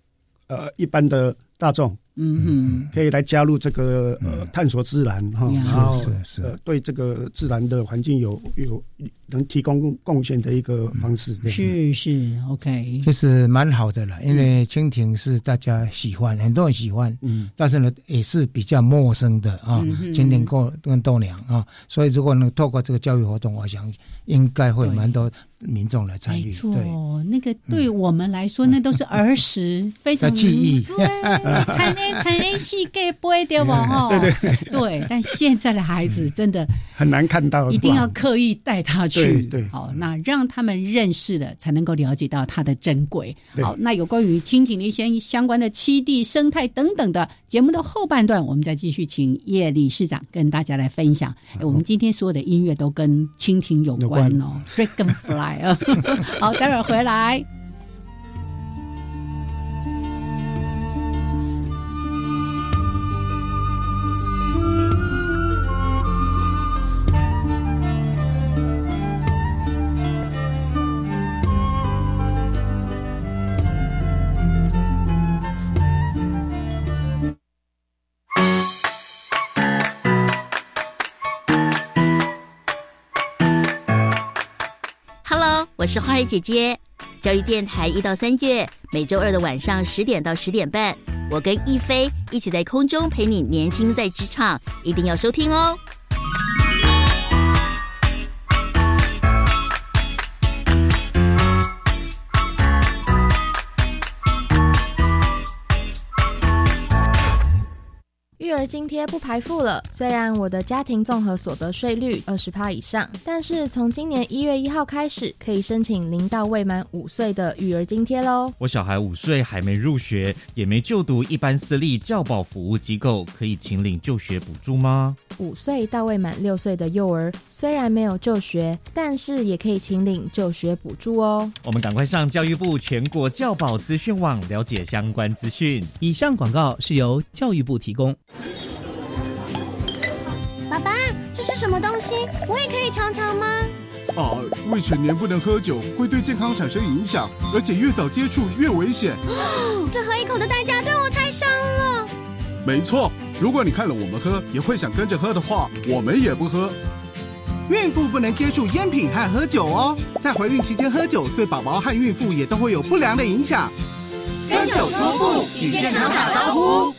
[0.46, 1.94] 呃一般的大众。
[2.20, 8.82] 嗯嗯，可以来加入这个呃探索自然哈，然后是是呃对这个自然的环境有有
[9.26, 11.34] 能提供贡献的一个方式。
[11.48, 19.80] 是是，OK，这是蛮好的了，因为蜻蜓是大家喜欢，很多人喜欢，嗯，但是呢也是比较陌生的啊，
[20.12, 23.92] 蜻蜓跟跟豆娘啊，所以如果能透过这个教育活动，我想
[24.24, 25.30] 应该会蛮多。
[25.60, 26.74] 民众来参与，没错，
[27.24, 34.08] 那个对我们来说，那都是儿时非常记忆，在那才能细给背对不哈？
[34.08, 36.64] 对 对对，但现在的孩子真的
[36.96, 43.36] 很难看到，一定要刻意带他去，对，好，那让他们认识了，才能够了解到它的珍贵。
[43.60, 51.34] 好，那有关于蜻蜓的一些相关的栖地生态等等的节目的后半段，我们再继续请叶理事长跟大家来分享。
[51.60, 55.76] 我们今天所有的音乐都跟蜻蜓有关哦，Dragonfly 啊。
[56.40, 57.44] 好，待会儿回来。
[85.90, 86.78] 是花儿姐姐，
[87.22, 90.94] 教育电台一到三月，每周二的晚上十点到十点半，
[91.30, 95.74] 我跟亦菲一起在空中陪你年轻在职场，一定要收听哦。
[108.58, 109.82] 儿津贴不排付了。
[109.90, 118.52] 虽然我的家庭综合所得税率二十趴以上，但是从今年一月一号开始，可以申请零到未满五岁的育儿津贴喽。
[118.58, 125.16] 我小孩五岁还没入学，也没就读一般私立教保服务机构，可以请领就学补助吗？
[125.38, 131.50] 五岁到未满六岁的幼儿虽然没有就学，但是也可以请领就学补助哦。
[131.64, 135.84] 我们赶快上教育部全国教保资讯网了解相关资讯。
[136.00, 138.14] 以上广告是由教育部提供。
[140.68, 140.92] 爸爸，
[141.34, 142.14] 这是什么东西？
[142.46, 143.46] 我也可以尝尝吗？
[144.16, 144.36] 啊，
[144.70, 149.14] 未成年不能喝酒，会对健康产生影响，而且越早接触越危险。
[149.92, 151.97] 这喝一口的代价对我太伤了。
[152.66, 156.70] 没错，如果你看了我们喝，也会想跟着喝的话，我们也不喝。
[157.70, 163.70] 孕妇不能接触烟品和喝酒哦，在怀孕期间喝酒，对宝宝和孕妇也都会有不良的影响。
[164.50, 166.94] 跟酒说不，与健康打招呼。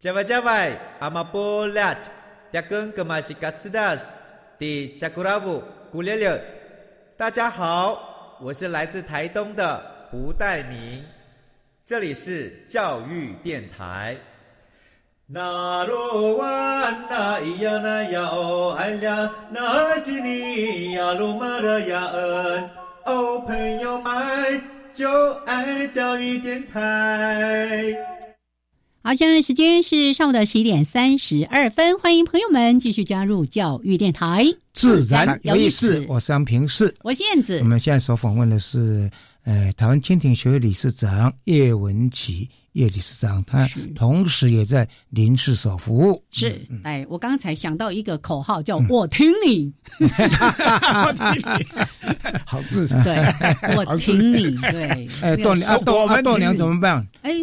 [0.00, 1.96] 加外加外，阿玛波拉，
[2.52, 4.12] 扎根格玛西卡斯达斯，
[4.58, 6.40] 的加古拉布古列列。
[7.16, 9.80] 大家好，我是来自台东的
[10.10, 11.04] 胡代明，
[11.84, 14.16] 这里是教育电台。
[15.26, 16.46] 那罗哇
[17.10, 22.70] 那咿呀那呀哦哎呀，那是你呀鲁玛的呀恩
[23.04, 25.08] 哦，朋友们就
[25.44, 27.92] 爱教育电台。
[29.02, 36.04] 好，现在时间是上午的十一点三十二分，欢迎朋友们继续加入教育电台，自然有意思。
[36.08, 37.58] 我是杨平世，我是燕子。
[37.58, 39.10] 我们现在所访问的是，
[39.44, 42.48] 呃，台湾蜻蜓学会理事长叶文琪。
[42.72, 46.24] 叶理事长，他同时也在林氏所服务。
[46.30, 49.70] 是，哎，我刚才想到一个口号，叫我听 你，
[52.46, 55.06] 好自然，对，我听你，对。
[55.20, 57.06] 哎，豆娘，豆豆娘怎么办？
[57.20, 57.34] 哎，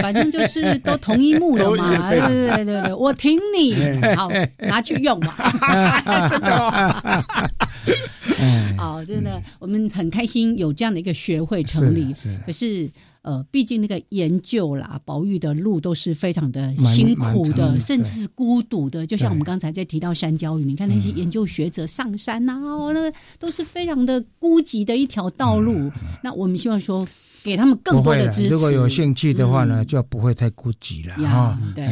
[0.00, 3.74] 反正就是都同一幕了嘛，对对对对对，我听你，
[4.16, 7.24] 好，拿去用吧，真的。
[8.76, 12.90] 好，真的，我们很开心有这样的一个学会成立，是可是。
[13.22, 19.06] 呃，毕竟那个研究啦，保育的路都是非常的辛苦的，甚至是孤独的。
[19.06, 22.54] 就像我们刚才在提到山椒鱼，你看那些研究学者上山呐，
[22.94, 25.90] 那都是非常的孤寂的一条道路。
[26.22, 27.06] 那我们希望说。
[27.48, 28.48] 给他们更多的支持。
[28.48, 31.58] 如果有兴趣的话呢，就不会太孤寂了哈。
[31.74, 31.86] 对，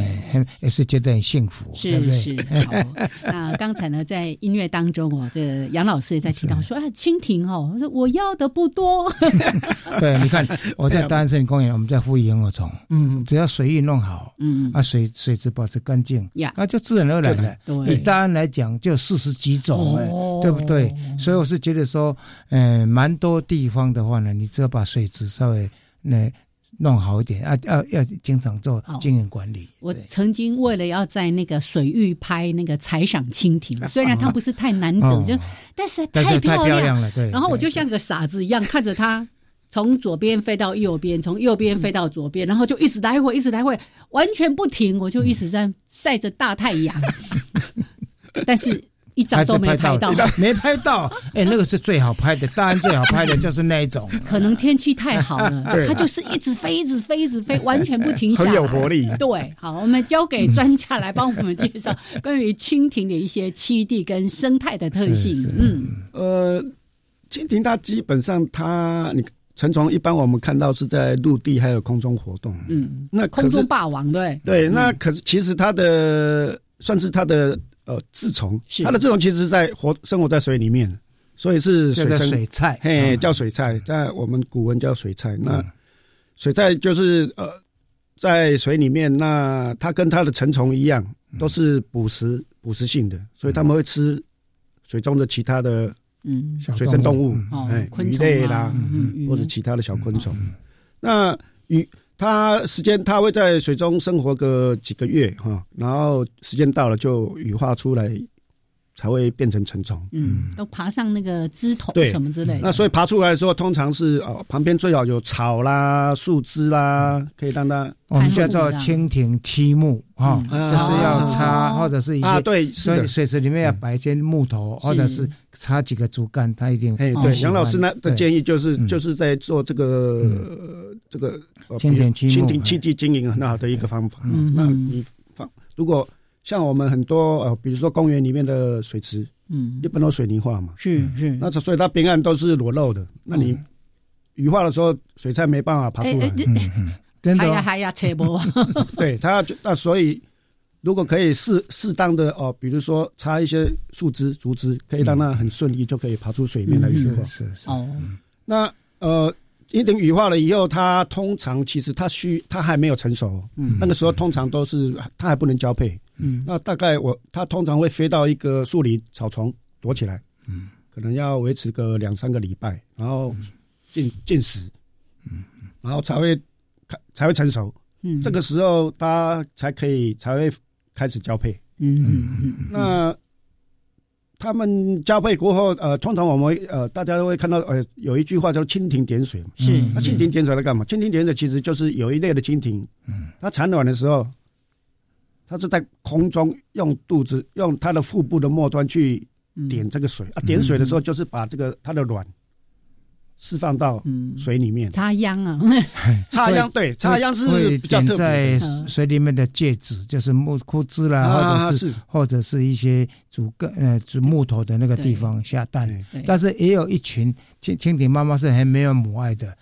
[0.60, 2.36] 也是觉得很幸福，是是。
[3.24, 9.10] 那刚才呢，在音乐当中哦，这杨老师也在提到说啊，蜻蜓哦，说我要的不多。
[9.98, 17.56] 对，你看 我在大安森林公园，我们在孵萤火虫，嗯，只要水域弄好，嗯，啊水水质保持干净，呀，那就自然而然的。
[17.90, 19.96] 以大安来讲，就四十几种，
[20.42, 20.94] 对不对？
[21.18, 22.14] 所以我是觉得说，
[22.50, 25.45] 嗯，蛮多地方的话呢，你只要把水质上。
[25.46, 25.70] 稍微
[26.02, 26.30] 那
[26.78, 29.68] 弄好一点啊，要要经常做经营管理。
[29.80, 35.38] 我曾经为了要在那个水域拍那个采赏蜻蜓， 虽然它不是太难得，就
[35.74, 37.10] 但是太漂亮了。
[37.12, 39.26] 对，然后我就像个傻子一样看着它
[39.70, 43.78] 从左边飞到右边，从右边飞到左边，然后就一直来回，一直来回，
[44.10, 44.98] 完全不停。
[44.98, 46.94] 我就一直在晒着大太阳，
[48.44, 48.82] 但是。
[49.16, 51.10] 一张都没拍到，没拍到。
[51.34, 54.08] 哎，那个是最好拍的，当然最好拍的就是那一种。
[54.24, 58.44] 可能天气太好了， 它就是一直飞，一直飞，一直飞，完全不停下。
[58.44, 59.08] 很有活力。
[59.18, 65.34] 对，好，我们交给专家来帮我们介绍关于蜻蜓的一些栖地跟生态的特性。
[65.58, 66.62] 嗯，呃，
[67.30, 69.24] 蜻蜓它基本上它，你
[69.54, 72.54] 成虫一般我们看到是在陆地还有空中活动。
[72.68, 80.86] 嗯，那空中霸王对对，那可是其实它的算是它的呃稚虫，它的稚虫其实在活生活在水里面，
[81.34, 85.36] 所以是水生水菜，嘿，叫水菜，在我们古文叫水菜。
[85.38, 85.64] 那
[86.36, 87.48] 水菜就是呃
[88.18, 91.02] 在水里面，那它跟它的成虫一样，
[91.38, 94.22] 都是捕食捕食性的，所以他们会吃
[94.84, 95.94] 水中的其他的。
[96.28, 97.36] 嗯，水生动物，
[97.70, 98.74] 哎，鱼类啦，
[99.28, 100.36] 或者其他的小昆虫。
[100.98, 101.88] 那鱼，
[102.18, 108.10] 它时间它会在水中生活个几个月哈，然后时间到了就羽化出来。
[108.96, 112.60] 才会变成成虫，嗯，都爬上那个枝头什么之类的。
[112.62, 117.92] 那所以爬出来的时候，通常是哦，旁边最好有草啦、树枝啦，可以让它。
[118.08, 125.28] 我们叫做蜻蜓栖木啊，就是要插或者是一些对，所以水池里面要摆一些木头，或者是。
[125.58, 126.94] 插几个竹竿，它一定。
[126.96, 130.22] 哎，对，杨老师那的建议就是就是在做这个
[131.08, 131.40] 这个
[131.78, 134.18] 蜻蜓栖蜻蜓栖地经营很好的一个方法。
[134.24, 134.52] 嗯。
[134.54, 135.04] 那你
[135.34, 136.06] 放如果。
[136.46, 143.04] 像我们很多呃，比如说公园里面的水池，嗯，一般都水泥化嘛，是是，那所以它边岸都是裸露的。
[143.24, 143.58] 那你
[144.34, 146.30] 羽化的时候，水菜没办法爬出来，
[147.20, 148.40] 真的，还呀还呀，扯波。
[148.96, 150.22] 对，它那所以
[150.82, 157.24] 如果可以适适当的哦，比如说插一些树枝、竹枝，可以让它很顺利就可以爬出水面来羽化。
[157.24, 157.86] 是是哦，
[158.44, 159.34] 那呃。
[159.72, 173.34] 一等羽化了以后，它通常其实它需它还没有成熟，嗯，那个时候通常都是它还不能交配，嗯，那大概我它通常会飞到一个树林草丛躲起来，嗯，可能要维持个两三个礼拜，然后
[173.90, 174.70] 进进食，
[175.30, 175.44] 嗯，
[175.80, 176.36] 然后才会
[176.88, 180.52] 开才会成熟，嗯，这个时候它才可以才会
[180.94, 183.16] 开始交配，嗯嗯嗯，那。
[184.38, 189.50] 他们交配过后，呃，通常我们呃，大家都会看到，呃，有一句话叫“蜻蜓点水”嘛。
[189.56, 189.80] 是。
[189.94, 190.84] 那蜻蜓点水在干嘛？
[190.84, 194.28] 蜻蜓点水其实就是有一类的蜻蜓，嗯，它产卵的时候，
[195.46, 199.26] 它是在空中用肚子、用它的腹部的末端去
[199.68, 200.40] 点这个水啊。
[200.42, 202.26] 点水的时候，就是把这个它的卵。
[203.38, 204.02] 释放到
[204.38, 205.60] 水里面，插秧啊，
[206.32, 215.86] 插秧对，插秧是比较特在水里面的介质，就是木枯枝啦，或者是或者是一些竹根呃竹木头的那个地方下蛋。
[216.24, 217.30] 但是也有一群
[217.60, 219.54] 蜻蜻蜓妈妈是很没有母爱的，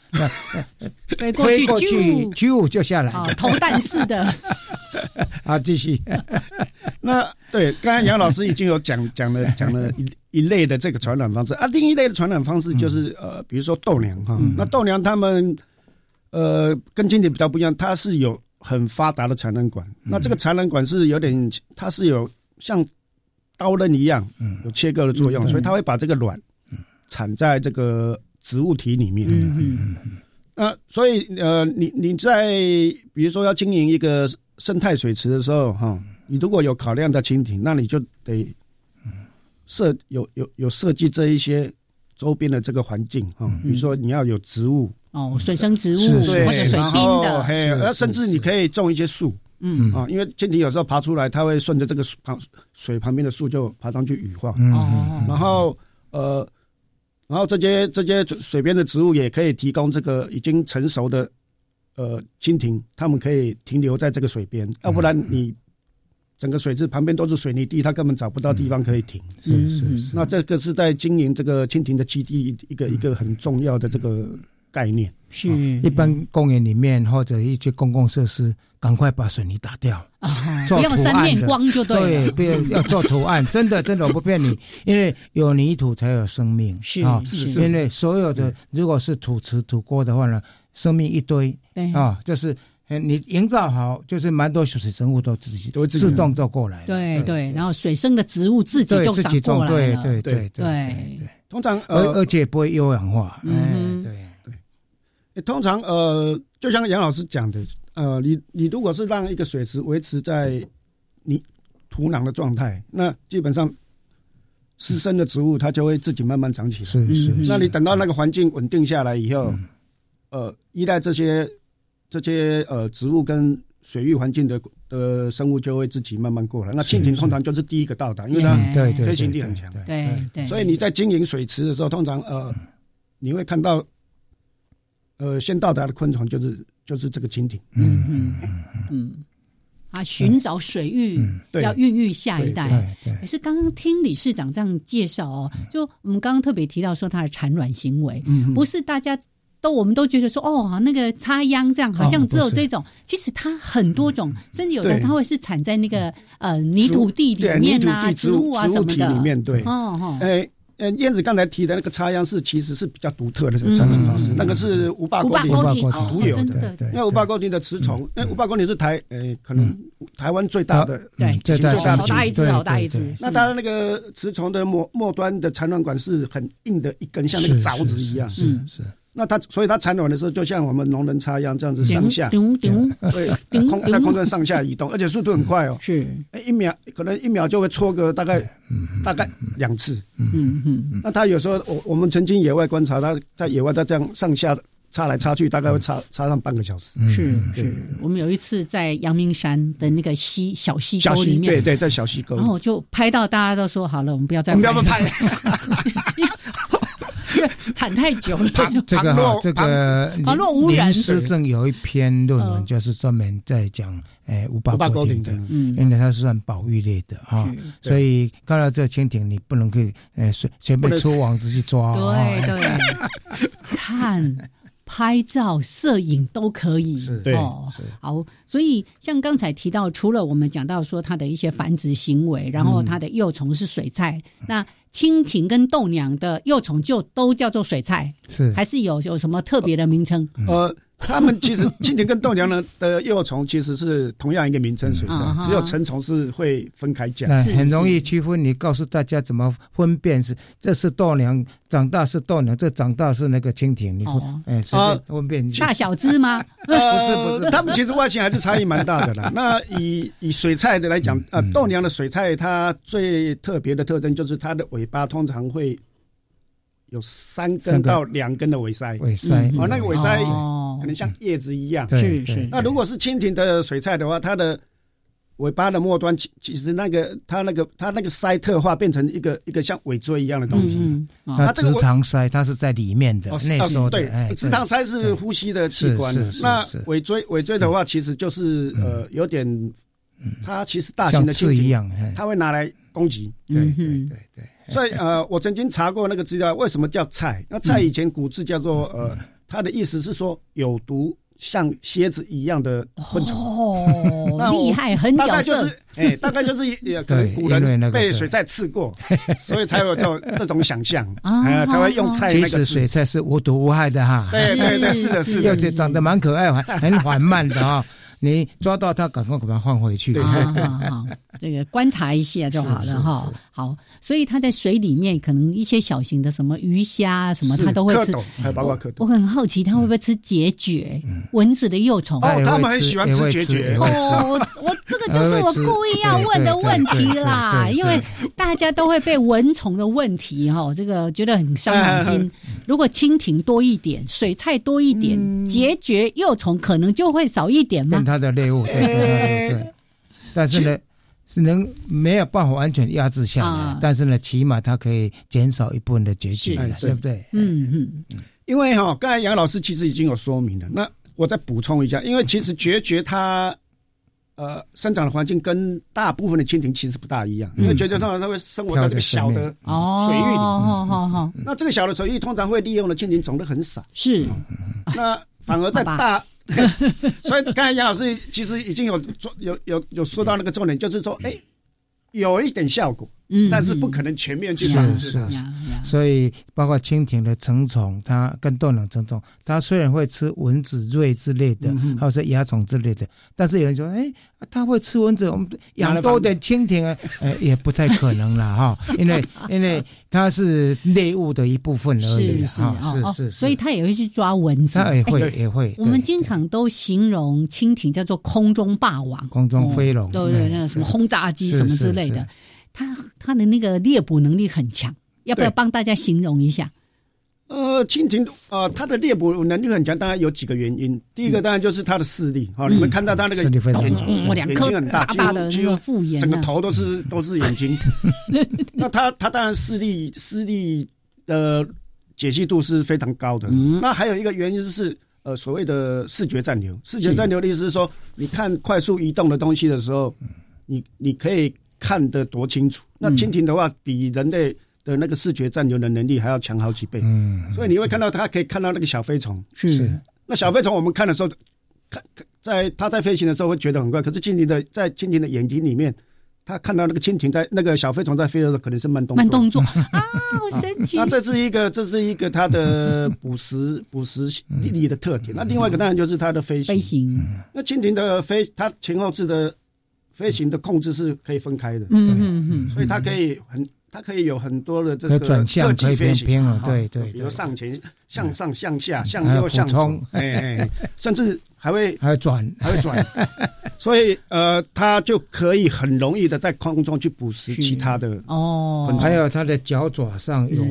[1.18, 4.32] 飞过去啾就下来，投蛋式的。
[5.44, 6.00] 好， 继续。
[7.00, 7.22] 那
[7.52, 11.54] 对，刚刚杨老师已经有讲讲了讲了一一类的这个传染方式。
[11.54, 15.54] 啊，另一类的传染方式就是呃，比如说豆娘哈，那豆娘他们
[16.30, 22.84] 呃跟蜻蜓比较不一样，它是有很发达的产卵管，那这个产卵管是有点，它是有像
[23.56, 24.26] 刀刃一样，
[24.64, 26.40] 有切割的作用，所以它会把这个卵
[27.08, 29.28] 产在这个植物体里面。
[29.30, 30.18] 嗯嗯嗯。
[30.56, 32.52] 那所以呃，你你在
[33.12, 36.02] 比如说要经营一个生态水池的时候哈。
[36.26, 38.56] 你如果有考量的蜻蜓，那你就得
[39.66, 41.70] 设有有有设计这一些
[42.16, 44.90] 周边的这个环境哈，比如说你要有植物。
[45.10, 49.92] 哦，水生植物或者水冰的，嘿，甚至你可以种一些树，嗯。
[49.92, 52.40] 啊，因为蜻蜓有时候爬出来，它会顺着这个旁
[52.72, 55.76] 水旁边的树就爬上去羽化，哦，然后
[56.10, 56.48] 呃，
[57.26, 61.30] 然后这些这些水边的植物也可以提供这个已经成熟的
[61.96, 65.54] 呃蜻蜓，它们可以停留在这个水边，要不然你。
[66.36, 69.22] 整个水质旁边都是水泥地，它根本找不到地方可以停。
[69.40, 70.16] 是是是。
[70.16, 74.28] 那这个是在经营这个蜻蜓的基地一个一个很重要的这个
[74.70, 75.10] 概念。
[75.30, 75.48] 是。
[75.80, 80.04] 一般公园里面或者一些公共设施，赶快把水泥打掉，
[80.68, 81.96] 不要三面光就对。
[81.98, 86.76] 对，不要要做图案，真的真的我不骗你，因为有泥土才有生命。
[86.82, 87.22] 是啊，
[87.56, 90.42] 因为所有的如果是土池土锅的话呢，
[90.74, 91.56] 生命一堆。
[91.72, 92.54] 对啊，就是。
[92.86, 96.84] 你营造好，就是蛮多水生物都自己都自动走过来。
[96.84, 100.02] 对对，然后水生的植物自己就长过来了。
[100.02, 101.28] 对对对对对。
[101.48, 103.40] 通常而而且不会优氧化。
[103.42, 104.12] 嗯，对
[105.32, 105.42] 对。
[105.42, 110.62] 通常呃，就像杨老师讲的，呃，你你如果是让一个水池维持在
[111.22, 111.42] 你
[111.88, 113.68] 土壤的状态，那基本上
[114.76, 116.84] 湿生的植物它就会自己慢慢长起来。
[116.84, 117.30] 是是。
[117.48, 119.52] 那你等到那个环境稳定下来以后，
[120.34, 121.48] 呃，依赖这些。
[122.10, 126.72] 这些呃植物跟水域环境的的生物就会自己慢慢过来。
[126.72, 128.54] 那蜻蜓通常就是第一个到达，因为它
[128.92, 129.72] 飞行力很强。
[129.84, 130.46] 对对。
[130.46, 132.54] 所以你在经营水池的时候，通常呃
[133.18, 133.84] 你会看到
[135.16, 137.58] 呃先到达的昆虫就是就是这个蜻蜓。
[137.72, 138.34] 嗯嗯
[138.88, 139.24] 嗯。
[139.90, 141.18] 啊，寻找水域
[141.54, 142.96] 要孕育下一代。
[143.20, 148.22] 可是刚刚听理事长这样介绍哦，就我们刚刚特别提到说它的产卵行为，
[148.54, 149.18] 不是大家。
[149.64, 159.42] 都我们都觉得说哦，那个插秧这样好像只有这种，其实它很多种，甚至有的它会是产在那个呃泥土地里面啊，植物啊什么的里面。
[159.42, 160.46] 对，哦哦，哎。
[160.76, 165.52] 呃，燕子刚才提的那个插秧是其实是比较独特的这个产卵方式，那个是五坝沟汀
[166.10, 166.76] 独有的。
[166.92, 169.72] 因为五坝沟汀的雌虫，那五坝沟汀是台呃可能
[170.16, 173.14] 台湾最大的，对，最大好大一只，好大一只。
[173.20, 178.28] 那它的那个雌虫的末末端的产卵管是很硬的一根，像那个凿子一样。
[178.28, 178.82] 是是。
[179.16, 182.28] 那它，所以它产卵的时候，就像我们农人插秧这样子上下，
[183.12, 186.04] 对，空在空中上下移动，而且速度很快哦，是，
[186.44, 188.42] 一秒可能一秒就会搓个大概
[189.04, 194.58] 大概两次，嗯嗯，那它有时候我我们曾经野外观察，它在野外它这样上下
[194.90, 196.98] 插来插去，大概会插插上半个小时。
[197.08, 205.00] 是是，我们有一次在阳明山的那个溪小溪沟里面，对对，在小溪沟，然后就拍到大家都说好了，我们不要再，不要拍。
[207.74, 208.50] 产太久了，
[208.86, 224.50] 这个哈，这个林书正有一篇论文，就是专门在讲诶无巴沟艇的，嗯，因为它是算保育类的哈，所以看到这蜻蜓，你不能可以诶随随便出网子去抓，对对，看。
[224.86, 226.98] 拍照、摄影都可以
[227.34, 227.66] 哦。
[228.00, 234.64] 好，所以像刚才提到，除了我们讲到说它的一些繁殖行为，然后它的幼虫是水菜，那
[234.94, 240.26] 蜻蜓跟豆娘的幼虫就都叫做水菜，是还是有有什么特别的名称？
[240.46, 240.74] 呃。
[240.96, 248.42] 他们其实蜻蜓跟豆娘呢的幼虫其实是同样一个名称，水菜，只有成虫是会分开讲，很容易区分。
[248.42, 254.06] 你告诉大家怎么分辨是这是豆娘长大是豆娘，这长大是那个蜻蜓，你
[254.46, 255.50] 哎随便分辨。
[255.52, 256.42] 大小只吗？
[256.64, 256.72] 不
[257.06, 259.30] 是不是，它们其实外形还是差异蛮大的啦。
[259.34, 265.76] 那以以水菜的来讲，呃，豆娘的水菜它最特别的特征就是它的尾巴通常会。
[266.90, 269.96] 有三根到两根的尾鳃，尾鳃哦，那个尾
[270.76, 271.88] 鳃可能像叶子一样。
[271.88, 272.48] 是是。
[272.50, 274.58] 那如果是蜻蜓的水菜的话，它的
[275.38, 280.76] 尾巴的末端其其实那个它那个它那个鳃特化变成一个一个像尾椎一样的东西。
[280.78, 286.14] 嗯它直肠鳃它是在里面的内收对，直肠鳃是呼吸的器官。
[286.40, 289.44] 那尾椎尾椎的话，其实就是呃有点，
[290.44, 293.32] 它其实大型的蜻蜓一样，它会拿来攻击。
[293.46, 294.44] 对对对对。
[294.68, 297.44] 所以呃，我曾经查过那个资料，为什么叫菜？
[297.50, 299.14] 那菜以前古字叫做呃，
[299.54, 303.36] 它的意思是说有毒，像蝎子一样的昆虫。
[303.36, 308.90] 哦，厉害，很大概就是哎，大概就是 也可能古人被水菜刺过，
[309.40, 312.28] 所以才有这种 这种想象啊，才会用菜。
[312.28, 314.28] 其实水菜是无毒无害的哈。
[314.32, 317.84] 对对对，是的，是的，而且长得蛮可爱，很缓慢的啊。
[318.20, 320.18] 你抓到它，赶快把它放回去。
[320.18, 320.40] 好，
[321.40, 323.32] 这个观察一下就好了哈。
[323.50, 328.12] 好，所以它在水里面，可能一些小型的什么鱼虾什么，它都会吃。
[328.40, 328.94] 还有包括蝌蚪。
[328.98, 331.02] 我很好奇，它会不会吃孑孓？
[331.32, 332.18] 蚊子的幼虫。
[332.22, 333.76] 哦，他们很喜欢吃孑孓。
[333.78, 338.00] 哦，我这个就是 我故意要问的问题啦，因为
[338.36, 342.30] 大家都会被蚊虫的问题哈，这个觉得很伤脑筋。
[342.66, 345.18] 如果蜻蜓多一点，水菜多一点，
[345.48, 348.02] 孑孓幼虫可能就会少一点吗？
[348.04, 349.66] 它的猎物，对对对，
[350.34, 350.78] 但是呢，
[351.26, 357.24] 是能没有办法完全压制下来，但是呢，起码它可以减少一部分的结局，对不对？
[357.32, 358.18] 嗯嗯嗯。
[358.46, 363.56] 因为哈，刚才杨老师其实已经有说明了，那我再补充一下，因为其实决绝它
[364.36, 371.32] 呃生长的环境跟大部分的蜻蜓其实不大一样，因为绝绝通常它会生活在这个小的水域里，好好好。
[371.42, 374.26] 那这个小的水域通常会利用的蜻蜓种类很少，是，
[374.94, 376.22] 那反而在大。
[377.24, 381.34] 所以刚才杨老师其实已经有做有有有说到那个重点，就是说，哎，
[382.12, 383.08] 有一点效果。
[383.28, 385.28] 嗯，但是不可能全面去防治它。
[385.82, 393.06] 所以包括蜻蜓的成虫，它跟豆鸟成虫，它虽然会吃蚊子、蚋之类的，或者是蚜虫之类的，
[393.36, 394.10] 但是有人说，哎，
[394.50, 402.80] 它会吃蚊子，我们养多点蜻蜓啊， 呃，也不太可能了哈，因为 因为它是猎物的一部分而已啊，
[403.12, 405.74] 是是，所以它也会去抓蚊子，它也会也会。
[405.76, 412.26] 我们经常都形容蜻蜓叫做空中霸王，空中飞龙，对对，那什么轰炸机什么之类的。
[412.74, 412.84] 它
[413.18, 416.70] 它的那个猎捕能力很强，要不要帮大家形容一下？
[417.46, 421.00] 呃，蜻蜓啊，它的猎捕能力很强，当然有几个原因。
[421.14, 427.76] 第一个当然就是它的视力，好，你们看到它那个眼眼睛很大，大的那个复眼，整个头都是都是眼睛。
[428.72, 430.88] 那它它当然视力视力
[431.26, 431.64] 的
[432.16, 433.48] 解析度是非常高的。
[433.80, 440.12] 那还有一个原因是呃所谓的视觉暂留，视觉暂留的意思是说，你看快速移动的东西的时候，
[440.66, 441.54] 你你可以。
[441.84, 442.82] 看得多清楚？
[442.98, 447.00] 那蜻蜓的话，比人类的那个视觉占有的能力还要强好几倍。
[447.04, 449.44] 嗯，所以你会看到它可以看到那个小飞虫。
[449.52, 450.00] 是。
[450.24, 451.28] 那小飞虫我们看的时候，
[451.90, 452.02] 看
[452.40, 455.94] 在它在飞行的时候会觉得很快，可是蜻蜓的在蜻蜓的眼睛里面。
[456.46, 459.24] 他看到那个蜻蜓在那个小飞虫在飞的时候，可能是慢动作。
[459.24, 459.62] 慢动作
[459.92, 460.04] 啊，
[460.38, 460.98] 好神奇！
[460.98, 464.28] 那这是一个，这是一个它的 捕食捕食
[464.60, 465.34] 力的特点。
[465.34, 466.74] 那另外一个当然就是它的飞行。
[466.74, 467.26] 飞行。
[467.50, 469.54] 那蜻蜓的飞，它前后置的
[470.14, 471.86] 飞行的控制是可以分开的。
[471.90, 472.70] 嗯嗯嗯。
[472.70, 476.60] 所以它可以很，它可以有很多的这个转向可以飞行。
[476.64, 477.12] 对对。
[477.12, 481.38] 比如上前、向上、向下、向右、向左，哎哎，甚至。
[481.64, 483.06] 还会还会转，还会转，
[483.80, 488.94] 所以呃，它就可以很容易的在空中去捕食其他的哦。
[489.00, 490.62] 还有它的脚爪上有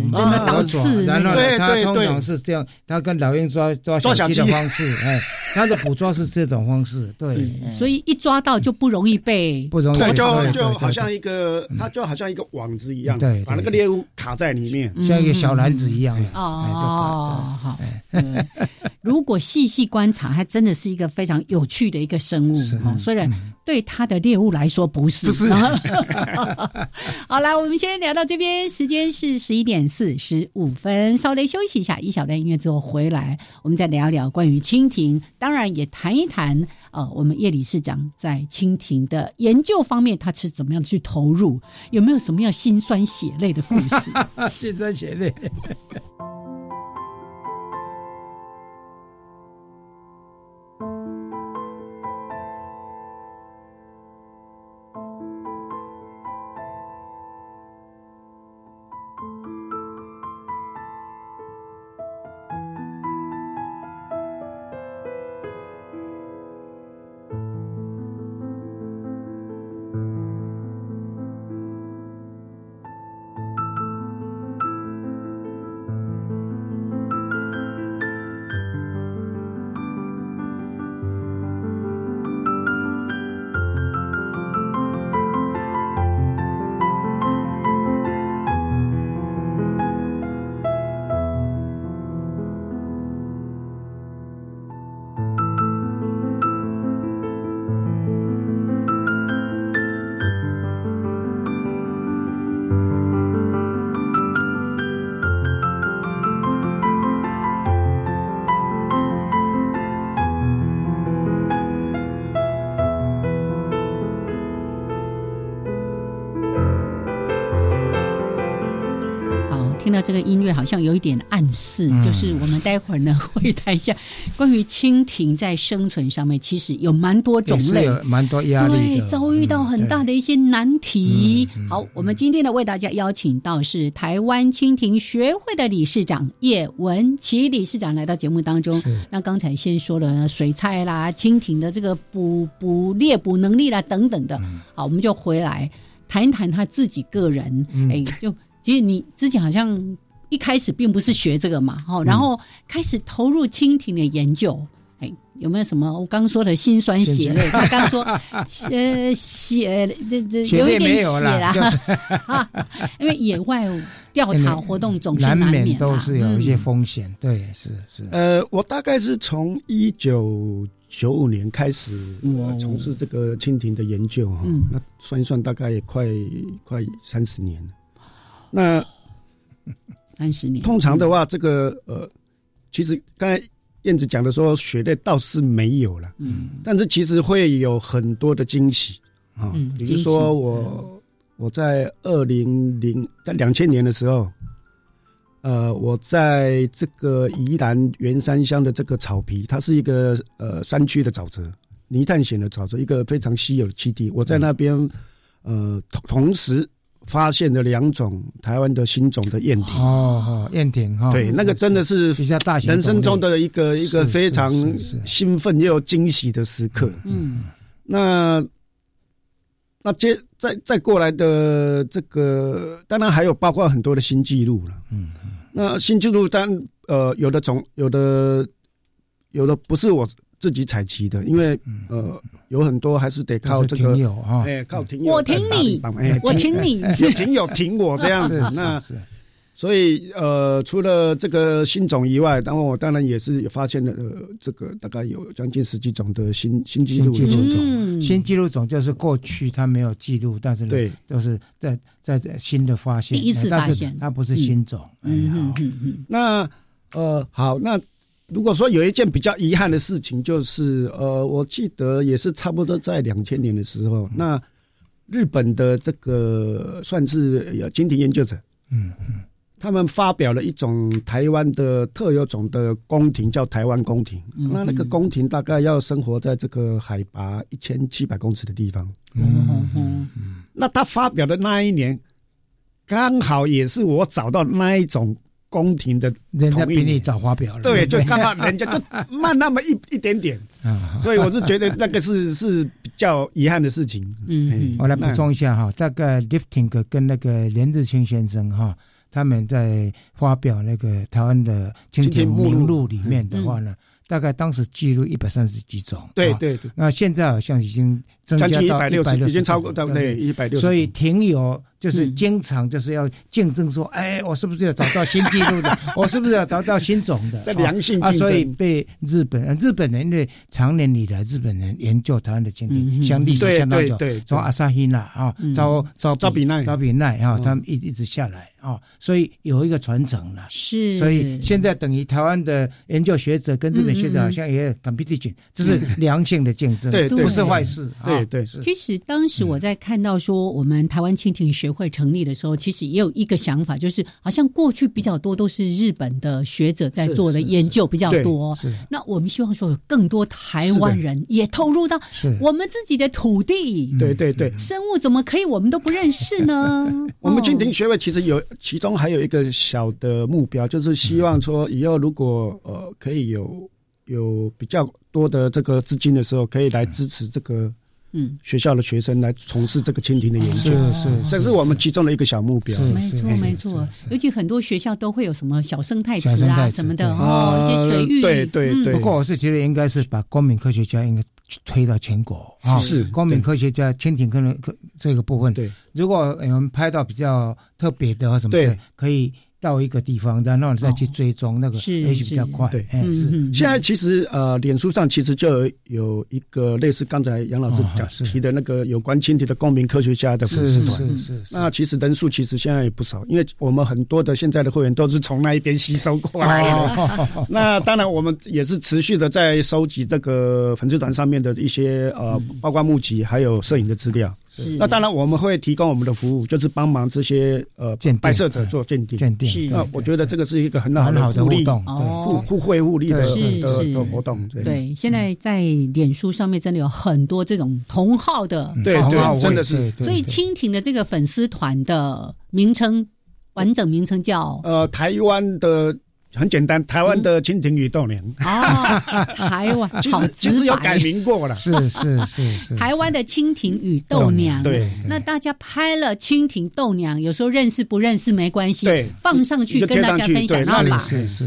[0.46, 5.20] 脚爪，然后它通常是这样，它跟老鹰抓抓小鸡的方式，哎，
[5.56, 7.52] 它的捕捉是这种方式，对。
[7.72, 17.58] 所以一抓到就不容易被不容易，就就好像一个，它就好像一个网子一样，对，把那个猎物卡在里面，像一个小篮子一样的哦。
[17.60, 17.80] 好，
[19.02, 20.83] 如果细细观察，还真的是。
[20.84, 23.32] 是一个非常有趣的一个生物哦，虽然
[23.64, 25.28] 对它的猎物来说不是。
[25.28, 25.50] 不是。
[27.30, 36.62] 好，来，我们先聊到这边，时间是十一点四十五分，稍微休息一下，一小段音乐之后回来，我们再聊聊关于蜻蜓，当然也谈一谈
[36.92, 41.62] 呃，我们叶理事长在蜻蜓的研究方面，他是怎么样去投入，
[41.92, 44.12] 有没有什么样心酸血泪的故事？
[44.52, 45.34] 心酸血泪。
[120.04, 123.95] 这个音乐好像有一点暗示，就是我们待会儿呢会谈一下
[124.36, 131.47] 关于蜻蜓在生存上面，其实有蛮多种类，蛮多压力，对，遭遇到很大的一些难题。
[131.70, 138.82] 好，我们今天呢为大家邀请到是台湾蜻蜓学会的理事长叶文琪理事长来到节目当中。
[139.10, 144.38] 那刚才先说了水菜啦、蜻蜓的这个捕捕猎捕能力啦等等的，
[144.76, 145.70] 好，我们就回来
[146.10, 148.34] 谈一谈他自己个人，哎，就。
[148.64, 149.97] 其实你之前好像
[150.30, 154.59] 一开始并不是学这个嘛，哈，然后开始投入蜻蜓的研究，
[154.99, 157.47] 哎，有没有什么我刚说的心酸血泪？
[157.49, 158.01] 他刚说，
[158.72, 161.53] 呃，血这这有一点血啦，
[162.26, 162.49] 啊，
[162.99, 163.68] 因为野外
[164.14, 168.07] 调查活动总是难免都是有一些风险，对，是是。
[168.11, 172.18] 呃，我大概是从一九九五年开始
[172.59, 174.41] 从事这个蜻蜓的研究，哈，
[174.72, 176.07] 那算一算大概也快
[176.64, 177.70] 快三十年了。
[178.56, 178.86] 那
[180.14, 182.08] 三十年，通常的话，这个呃，
[182.72, 183.41] 其实刚才
[183.82, 188.99] 燕子讲的说血泪倒是没有了，嗯，但是其实会有很多的惊喜
[189.36, 191.01] 啊，比如说我
[191.38, 194.32] 我在二零零在两千年的时候，
[195.41, 201.51] 呃，我在这个宜兰员山乡的这个草皮，它是一个呃山区的沼泽，
[201.88, 204.78] 泥炭险的沼泽，一个非常稀有的基地，我在那边
[205.41, 206.70] 呃同同时。
[207.06, 214.51] 发现了两种台湾的新种的燕蜓哦，燕蜓哈，对，那个真的是比较大型，人生中的一个一个非常
[215.06, 216.91] 兴奋又惊喜的时刻。
[217.04, 217.43] 嗯，
[217.84, 218.43] 那
[219.82, 224.74] 那接再再过来的这个，当然还有包括很多的新纪录了。
[224.89, 225.12] 嗯，
[225.51, 226.49] 那新纪录，但
[226.88, 228.47] 呃，有的种，有的
[229.32, 230.08] 有的不是我。
[230.44, 233.96] 自己采集的，因为呃有很多还是得靠这个，
[234.46, 235.80] 哎，靠听友，我挺你，
[236.22, 238.41] 我挺你，有听友挺我这样子。
[238.54, 238.78] 那
[239.56, 248.02] 所以呃，除了这个新种以外，当然后我当然也是发现了呃，这个大概有将近十几种的新新记录种。
[248.02, 254.82] 新记录种就是过去它没有记录，但是对，都是在在新的发现，第一次发现，它不是新种。
[255.04, 256.06] 嗯嗯嗯嗯。
[256.06, 256.50] 那
[256.91, 257.80] 呃，好，那
[258.28, 264.42] 如果说有一件比较遗憾的事情，就是呃，我记得也是差不多在两千年的时候，那
[265.08, 268.36] 日本的这个算是有精品研究者，
[268.70, 269.22] 嗯嗯。
[269.60, 274.22] 他们发表了一种台湾的特有种的宫廷，叫台湾宫廷。
[274.36, 278.86] 那那个宫廷大概要生活在这个海拔一千七百公尺的地方。
[279.14, 281.98] 嗯嗯那他发表的那一年，
[282.86, 285.16] 刚好也是我找到那一种
[285.54, 287.62] 宫廷的，人家比你早发表了。
[287.62, 288.82] 对，就看到人家就
[289.12, 290.39] 慢那么一一点点。
[290.97, 294.04] 所以我是觉得那个是 是比较遗憾的事情。
[294.28, 298.76] 嗯，我来补充一下哈，大概 Lifting 跟那个连日清先生哈。
[299.12, 303.76] 他们在发表那个台湾的蜻蜓名录里面的话呢，
[304.08, 306.10] 大概当时记录一百三十几种。
[306.16, 306.72] 对对对。
[306.74, 310.16] 那现在好像已经增加到一百六十，已经超过对不对？
[310.16, 310.62] 一百六十。
[310.62, 311.64] 所以停有。
[311.84, 315.78] 就是经常就是要竞争，说，哎，我是不是要找到新纪录的？
[315.98, 317.44] 我是不是要找到新种的？
[317.44, 330.48] 在良性啊，所以被日本日本人因为常年以来日本人研究台湾的蜻蜓，像历史相当久，从阿萨希纳啊，招招招比奈招比奈啊，他们一一直下来啊，所以有一个传承了。
[330.50, 337.92] 是，所以现在等于台湾的研究学者跟日本学者好像也 competition，这是良性的竞争，对，不是坏事。
[338.06, 338.46] 对对。
[338.46, 341.73] 其实当时我在看到说我们台湾蜻蜓学。
[341.74, 348.56] 会成立的时候，其实也有一个想法，就是好像过去比较多都是日本的学者在做的研究比较多。
[348.56, 352.00] 是，那我们希望说有更多台湾人也投入到
[352.40, 353.94] 我们自己的土地。
[353.98, 356.90] 对对对，生物怎么可以我们都不认识呢？
[357.20, 363.70] 我们蜻蜓学会其实有，其中还有一个小的目标，就是希望说以后如果呃可以有
[364.06, 367.74] 有比较多的这个资金的时候，可以来支持这个。
[368.14, 372.80] 嗯，学校的学生来从事这个蜻蜓的研究，是是，这是我们其中的一个小目标。
[372.93, 378.22] 没错没错，尤其很多学校都会有什么小生态池啊什么的哦，一些水域。
[378.22, 378.93] 对对对。
[378.93, 381.24] 不过我是觉得应该是把公民科学家应该
[381.66, 384.57] 推到全国啊，是公民科学家蜻蜓可能
[384.97, 385.53] 这个部分。
[385.53, 389.34] 对，如果我们拍到比较特别的或什么的，可以。
[389.64, 392.68] 到一个地方，然后再去追踪那个，也许比较快。
[392.68, 393.32] 对，是。
[393.53, 400.97] 现在其实呃，脸书上其实就有一个类似刚才杨老师讲提的那个有关蜻蜓的公民科学家的粉丝团。
[400.97, 401.55] 是是是。
[401.55, 407.45] 那其实人数其实现在也不少，因为我们很多的现在的会员都是从那一边吸收过来的。
[407.47, 414.36] 那当然，我们也是持续的在收集这个粉丝团上面的一些呃，包括募集还有摄影的资料。
[414.78, 419.18] 那当然，我们会提供我们的服务，就是帮忙这些呃拍摄者做鉴定。
[419.18, 419.72] 鉴定。
[419.72, 423.22] 那我觉得这个是一个很好很好的互动，互互惠互利的
[423.60, 424.47] 的的活动。
[424.49, 425.62] 对，现在在
[425.93, 429.89] 脸书上面真的有很多这种同号的，对对，真的是。
[429.97, 433.08] 所以蜻蜓的这个粉丝团的名称，
[433.54, 435.95] 完整名称叫呃台湾的。
[436.36, 439.00] 很简单，台湾的蜻蜓与豆娘啊，
[439.36, 444.64] 台湾 其实其实有改名过了，是是是是，台湾的蜻蜓与豆娘。
[444.64, 450.98] 对，那大家拍了蜻蜓豆娘，有时候认识不认识没关系，对，放上去跟大家分享，然后把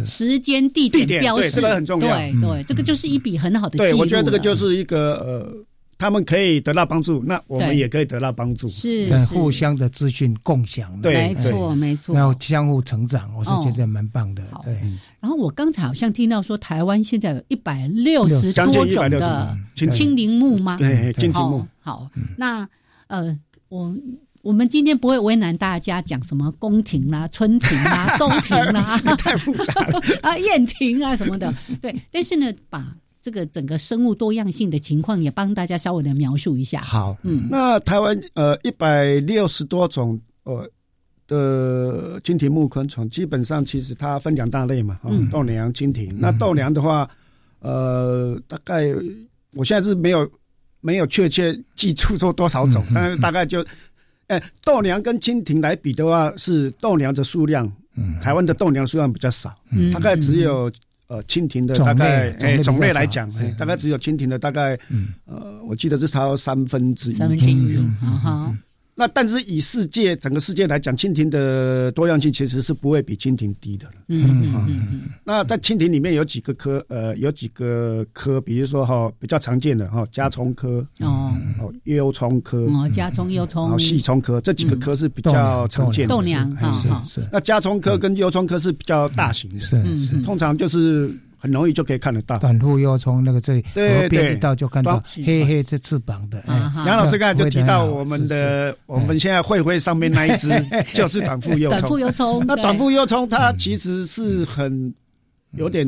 [0.05, 3.91] 时间地点标示，这个很重要，对对，这个就是一笔很好的记录。
[3.91, 5.67] 对，我觉得这个就是一个呃。
[5.99, 14.43] 他们可以得到帮助，那我们也可以得到帮助，是互相的资讯共享，对，没错没错，然后相互成长，我是觉得蛮棒的。
[14.63, 14.75] 对，
[15.21, 19.57] 然后我刚才好像听到说，台湾现在有一百六十多种的
[19.91, 20.77] 青林木吗？
[20.77, 21.67] 对，青林木。
[21.81, 22.69] 好，那
[23.07, 23.35] 呃，
[23.71, 23.97] 我
[24.43, 31.51] 我们今天不会为难大家讲什么宫廷啦、春庭啦、 冬庭啦，太复杂了啊，燕庭啊什么的。
[31.81, 32.95] 对，但是呢，把。
[33.27, 36.81] 这个整个生物多样性的情况也帮大家稍微的描述一下。
[36.81, 40.65] 好，嗯，那台湾呃一百六十多种呃
[41.27, 46.09] 的蜻蜓木昆虫，基本上其实它分两大类嘛，嗯，豆娘、蜻蜓。
[46.21, 47.11] 那豆娘的话，
[47.59, 48.95] 呃，大概
[49.55, 50.31] 我现在是没有
[50.81, 53.67] 没有确切记住说多少种，但是大概就，
[54.29, 57.67] 哎，豆娘跟蜻蜓来比的话，是豆娘的数量，
[57.97, 60.71] 嗯，台湾的豆娘数量比较少，嗯，大概只有。
[61.09, 64.79] 呃，蜻蜓的大概哎种类来讲，大概只有蜻蜓的大概，
[65.25, 67.15] 呃，我记得是超三分之一。
[67.15, 68.55] 三分之一，好好。
[68.99, 73.93] 那但是以世界整个世界来讲，蜻蜓的多样性其实是不会比蜻蜓低的了。
[74.09, 75.03] 嗯嗯嗯。
[75.23, 81.31] 那在蜻蜓里面有几个科，呃，有几个科，比如说哈比较常见的哈家虫科哦
[81.61, 86.15] 哦幼虫科哦家虫幼虫，然细虫科这几个科是比较常见的。
[86.15, 87.29] 豆娘哈是是。
[87.31, 91.15] 那家虫科跟幼虫科是比较大型的，是是，通常就是。
[91.39, 96.43] 很容易就可以看得到，短腹幼虫那个这河边一到就看到黑黑的翅膀的。
[96.87, 100.49] 杨老师刚才就提到我们的，我们现在会会上面那一只
[100.93, 101.79] 就是短腹幼虫。
[101.79, 104.93] 短腹幼虫，那短腹幼虫它其实是很
[105.53, 105.87] 有点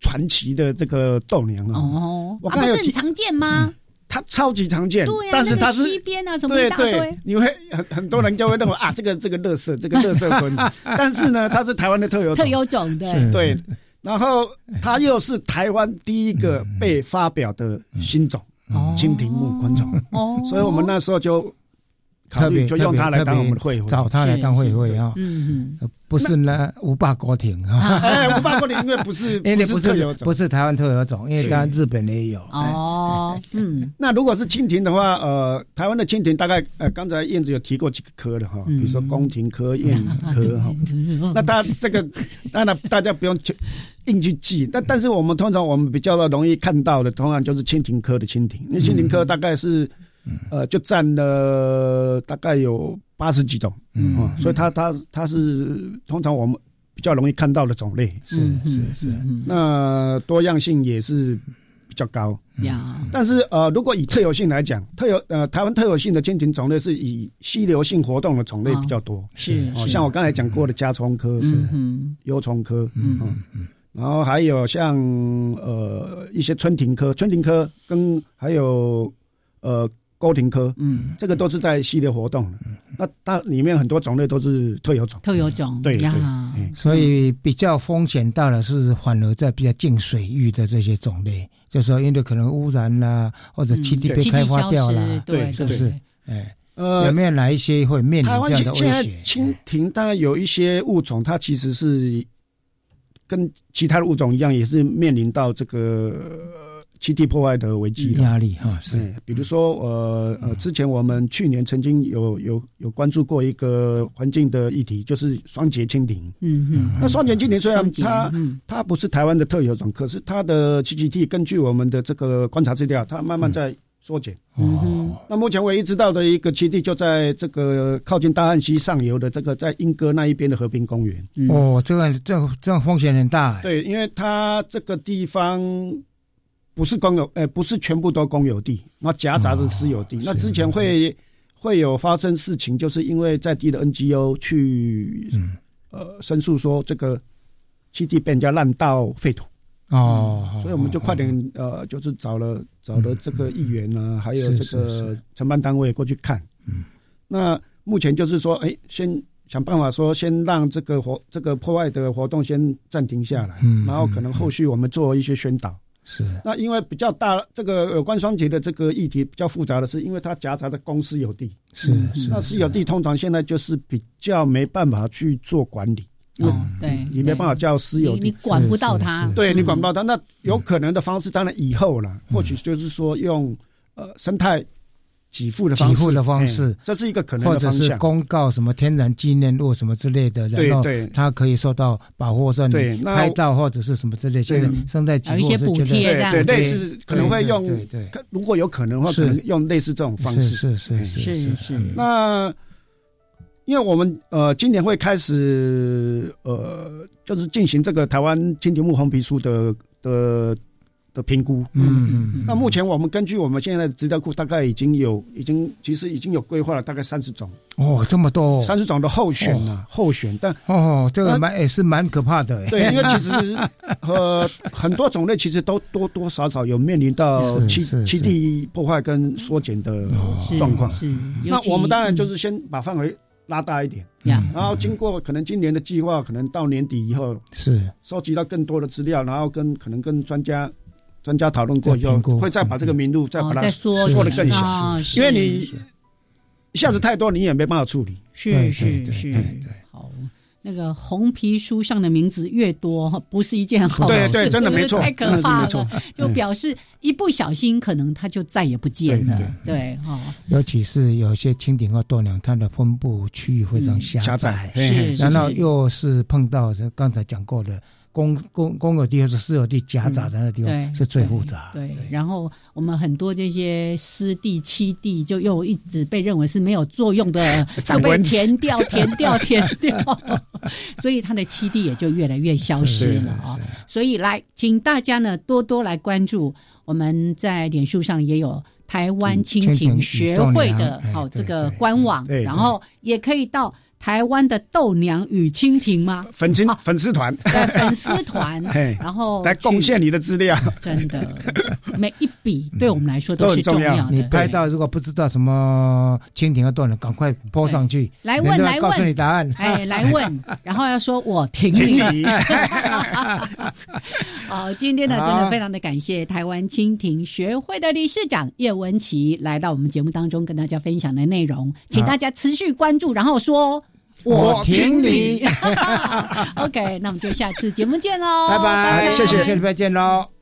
[0.00, 1.78] 传奇的这个豆娘啊。
[1.78, 3.72] 哦，它不是很常见吗？
[4.08, 13.58] 它超级常见，对但是它是西边啊什么一大堆，你会很很多人就会认为啊，这个这个乐色，这个乐色昆， 但是呢，它是台湾的特有特有种的，对。
[14.06, 14.48] 然后
[14.80, 18.40] 它又是台湾第一个被发表的新种
[18.96, 19.92] 蜻蜓目昆虫，
[20.44, 21.52] 所以我们那时候就
[22.28, 25.12] 考虑就用它来当我们的会找它来当会会啊。
[25.16, 25.90] 嗯嗯。
[26.08, 33.36] 不是那五霸国庭啊，哎，五霸国庭因为不是， 因为不是不是台湾特有种，因为当然日本也有哦。
[33.50, 40.00] 嗯，那如果是蜻蜓的话，呃，台湾的蜻蜓大概呃，刚才燕子有提过几个科的哈，比如说宫廷科、燕
[40.32, 40.72] 科哈。
[41.34, 42.00] 那大家这个
[42.52, 43.52] 当然大家不用去
[44.04, 49.90] 硬去记，但但是我们通常我们比较容易看到的，通常就是蜻蜓科的蜻蜓，因为蜻蜓科大概是
[50.50, 52.98] 呃，就占了大概有。
[53.18, 56.54] 八十几种，嗯，所以它它它是通常我们
[56.94, 59.14] 比较容易看到的种类，是是是，
[59.46, 61.34] 那多样性也是
[61.88, 62.38] 比较高。
[62.58, 63.00] 呀。
[63.10, 71.56] 但是呃，如果以特有性来讲，特有呃台湾特有性的蜻蜓种类是以溪流性活动的种类比较多，是像我刚才讲过的加虫科是
[72.24, 73.18] 幼虫科，嗯
[73.54, 74.94] 嗯，然后还有像
[75.54, 79.10] 呃一些春庭科，春庭科跟还有
[79.60, 79.88] 呃。
[80.18, 82.50] 沟庭科，嗯，这个都是在系列活动，
[82.98, 86.10] 那它里面很多种类都是特有种，特有种，对对，
[86.74, 95.92] 所以比较风险大的是反而在比较近水域的这些种类，就是因为可能污染啦，或者栖地被开发掉了，对，是不是？
[96.24, 99.22] 哎，呃，有没有哪一些会面临这样的威胁？
[99.22, 102.24] 蜻蜓当然有一些物种，它其实是
[103.26, 106.14] 跟其他的物种一样，也是面临到这个。
[107.00, 116.32] 栖地破坏的危机压力哈是，比如说呃呃，之前我们去年曾经有有有关注过一个环境的议题，就是双节蜻蜓。
[116.40, 118.32] 嗯嗯，那双节蜻蜓虽然它
[118.66, 124.34] 它不是台湾的特有种，可是它的栖息地根据我们的这个观察资料，它慢慢在缩减。
[124.56, 131.28] 嗯哼，那目前唯一知道的一个栖地就在这个靠近大汉溪上游的这个在莺歌那一边的和平公园。
[131.48, 133.60] 哦，这个这这样风险很大。
[133.60, 135.60] 对，因为它这个地方。
[136.76, 140.18] 不是公有，呃，不是全部都公有地，那夹杂着私有地。
[140.22, 141.16] 那之前会
[141.54, 145.32] 会有发生事情，就是因为在地的 NGO 去，
[145.90, 147.18] 呃，申诉说这个
[147.92, 149.46] 基地被人家滥盗废土。
[149.88, 156.38] 哦，所以我们就快点，呃，就是找了找了这个议员啊，还有这个承办单位过去看。
[156.66, 156.84] 嗯，
[157.26, 159.10] 那目前就是说，哎，先
[159.48, 165.74] 想办法说，先让这个活这个破坏的活动先暂停下来，然后可能后续我们做一些宣导。
[166.08, 176.06] 是，那因为比较大，这个有关双节的这个议题比较复杂的是，因为它夹杂的公司有地，是是，那私有地通常现在就是比较没办法去做管理，
[176.38, 183.54] 哦，对，你没办法叫私有地，你管不到它，对你管不到它，那有可能的方式，当然以后了，或许就是说用
[183.96, 184.64] 呃生态。
[185.30, 194.42] 给付的方式，给付的方式，这是一个可能或者是公告什么天然纪念物什么之类的，然后它可以受到保护，让你拍到或者是什么之类。
[194.42, 200.54] 现在生态给付是觉得对类似，可能会用对，如果有可能的话，可能用类似这种方式。
[200.54, 201.78] 是是是是是。
[201.94, 202.52] 那
[203.66, 206.90] 因为我们呃今年会开始呃
[207.24, 210.56] 就是进行这个台湾蜻蜓木红皮书的的。
[211.16, 217.50] 的评估，嗯嗯，那目前我们根据我们现在的资料库，大概已经有已经其实已经有规划了大概三十种。
[217.76, 218.62] 哦，这么多。
[218.62, 223.30] 三十种的候选呢，候选，但哦，这个蛮也是蛮可怕的，对，因为其实
[224.02, 230.06] 呃 很多种类其实都多多少少有面临到栖栖地破坏跟缩减的
[230.58, 231.06] 状况，是，
[231.42, 237.80] 那我们当然就是先把范围拉大一点，然后经过可能今年的计划，可能到年底以后是。
[238.02, 240.70] 收集到更多的资料，然后跟可能跟专家。
[241.26, 245.68] 专家讨论过以后，会再把这个名录再把它缩缩的更小，因为你
[246.70, 248.16] 一下子太多，你也没办法处理。
[248.32, 249.34] 是是是，
[249.90, 250.08] 好。
[250.62, 254.30] 那个红皮书上的名字越多，不是一件好事。
[254.30, 255.88] 对对，真的没 错，太可怕了。
[256.14, 259.36] 就表示一不小心，可能它就再也不见了。
[259.64, 267.82] 对哈，尤其是有些蜻蜓和豆娘，它的分布区域非常狭窄，是，然后又是碰到刚才讲过的。
[268.16, 271.70] 公公公有地或是私有地夹杂在那个地方是最复杂。
[271.74, 280.18] 对，然后我们很多这些湿地、栖地，就又一直被认为是没有作用的， 就被 填掉、填掉、填掉，
[281.02, 283.60] 所以它的栖地也就越来越消失了啊。
[283.86, 286.54] 所以来，请大家呢多多来关注，
[286.86, 293.74] 我们在脸书上也有台湾蜻蜓学会的哦这个官网，然后也可以到。
[294.06, 296.24] 台湾的豆娘与蜻蜓吗？
[296.30, 298.62] 粉青粉丝团，粉丝团，
[299.02, 300.56] 然后来贡献你的资料。
[300.80, 301.28] 真的，
[301.98, 304.12] 每一笔对我们来说都是重要的。
[304.12, 309.52] 你拍到如果不知道什么蜻蜓和豆娘，赶快播上去，来问来问，告诉你答案。
[309.56, 312.00] 哎，来问， 然后要说我挺你。
[314.46, 323.82] 好，今天呢，真的非常的感谢台湾蜻蜓学会的理事长叶文琪来到我们节目当中，跟大家分享的内容，请大家持续关注，然后说。
[324.26, 325.46] 我挺你。
[326.56, 330.35] OK，那我们就下次节目见喽，拜拜，谢谢，下礼拜见喽。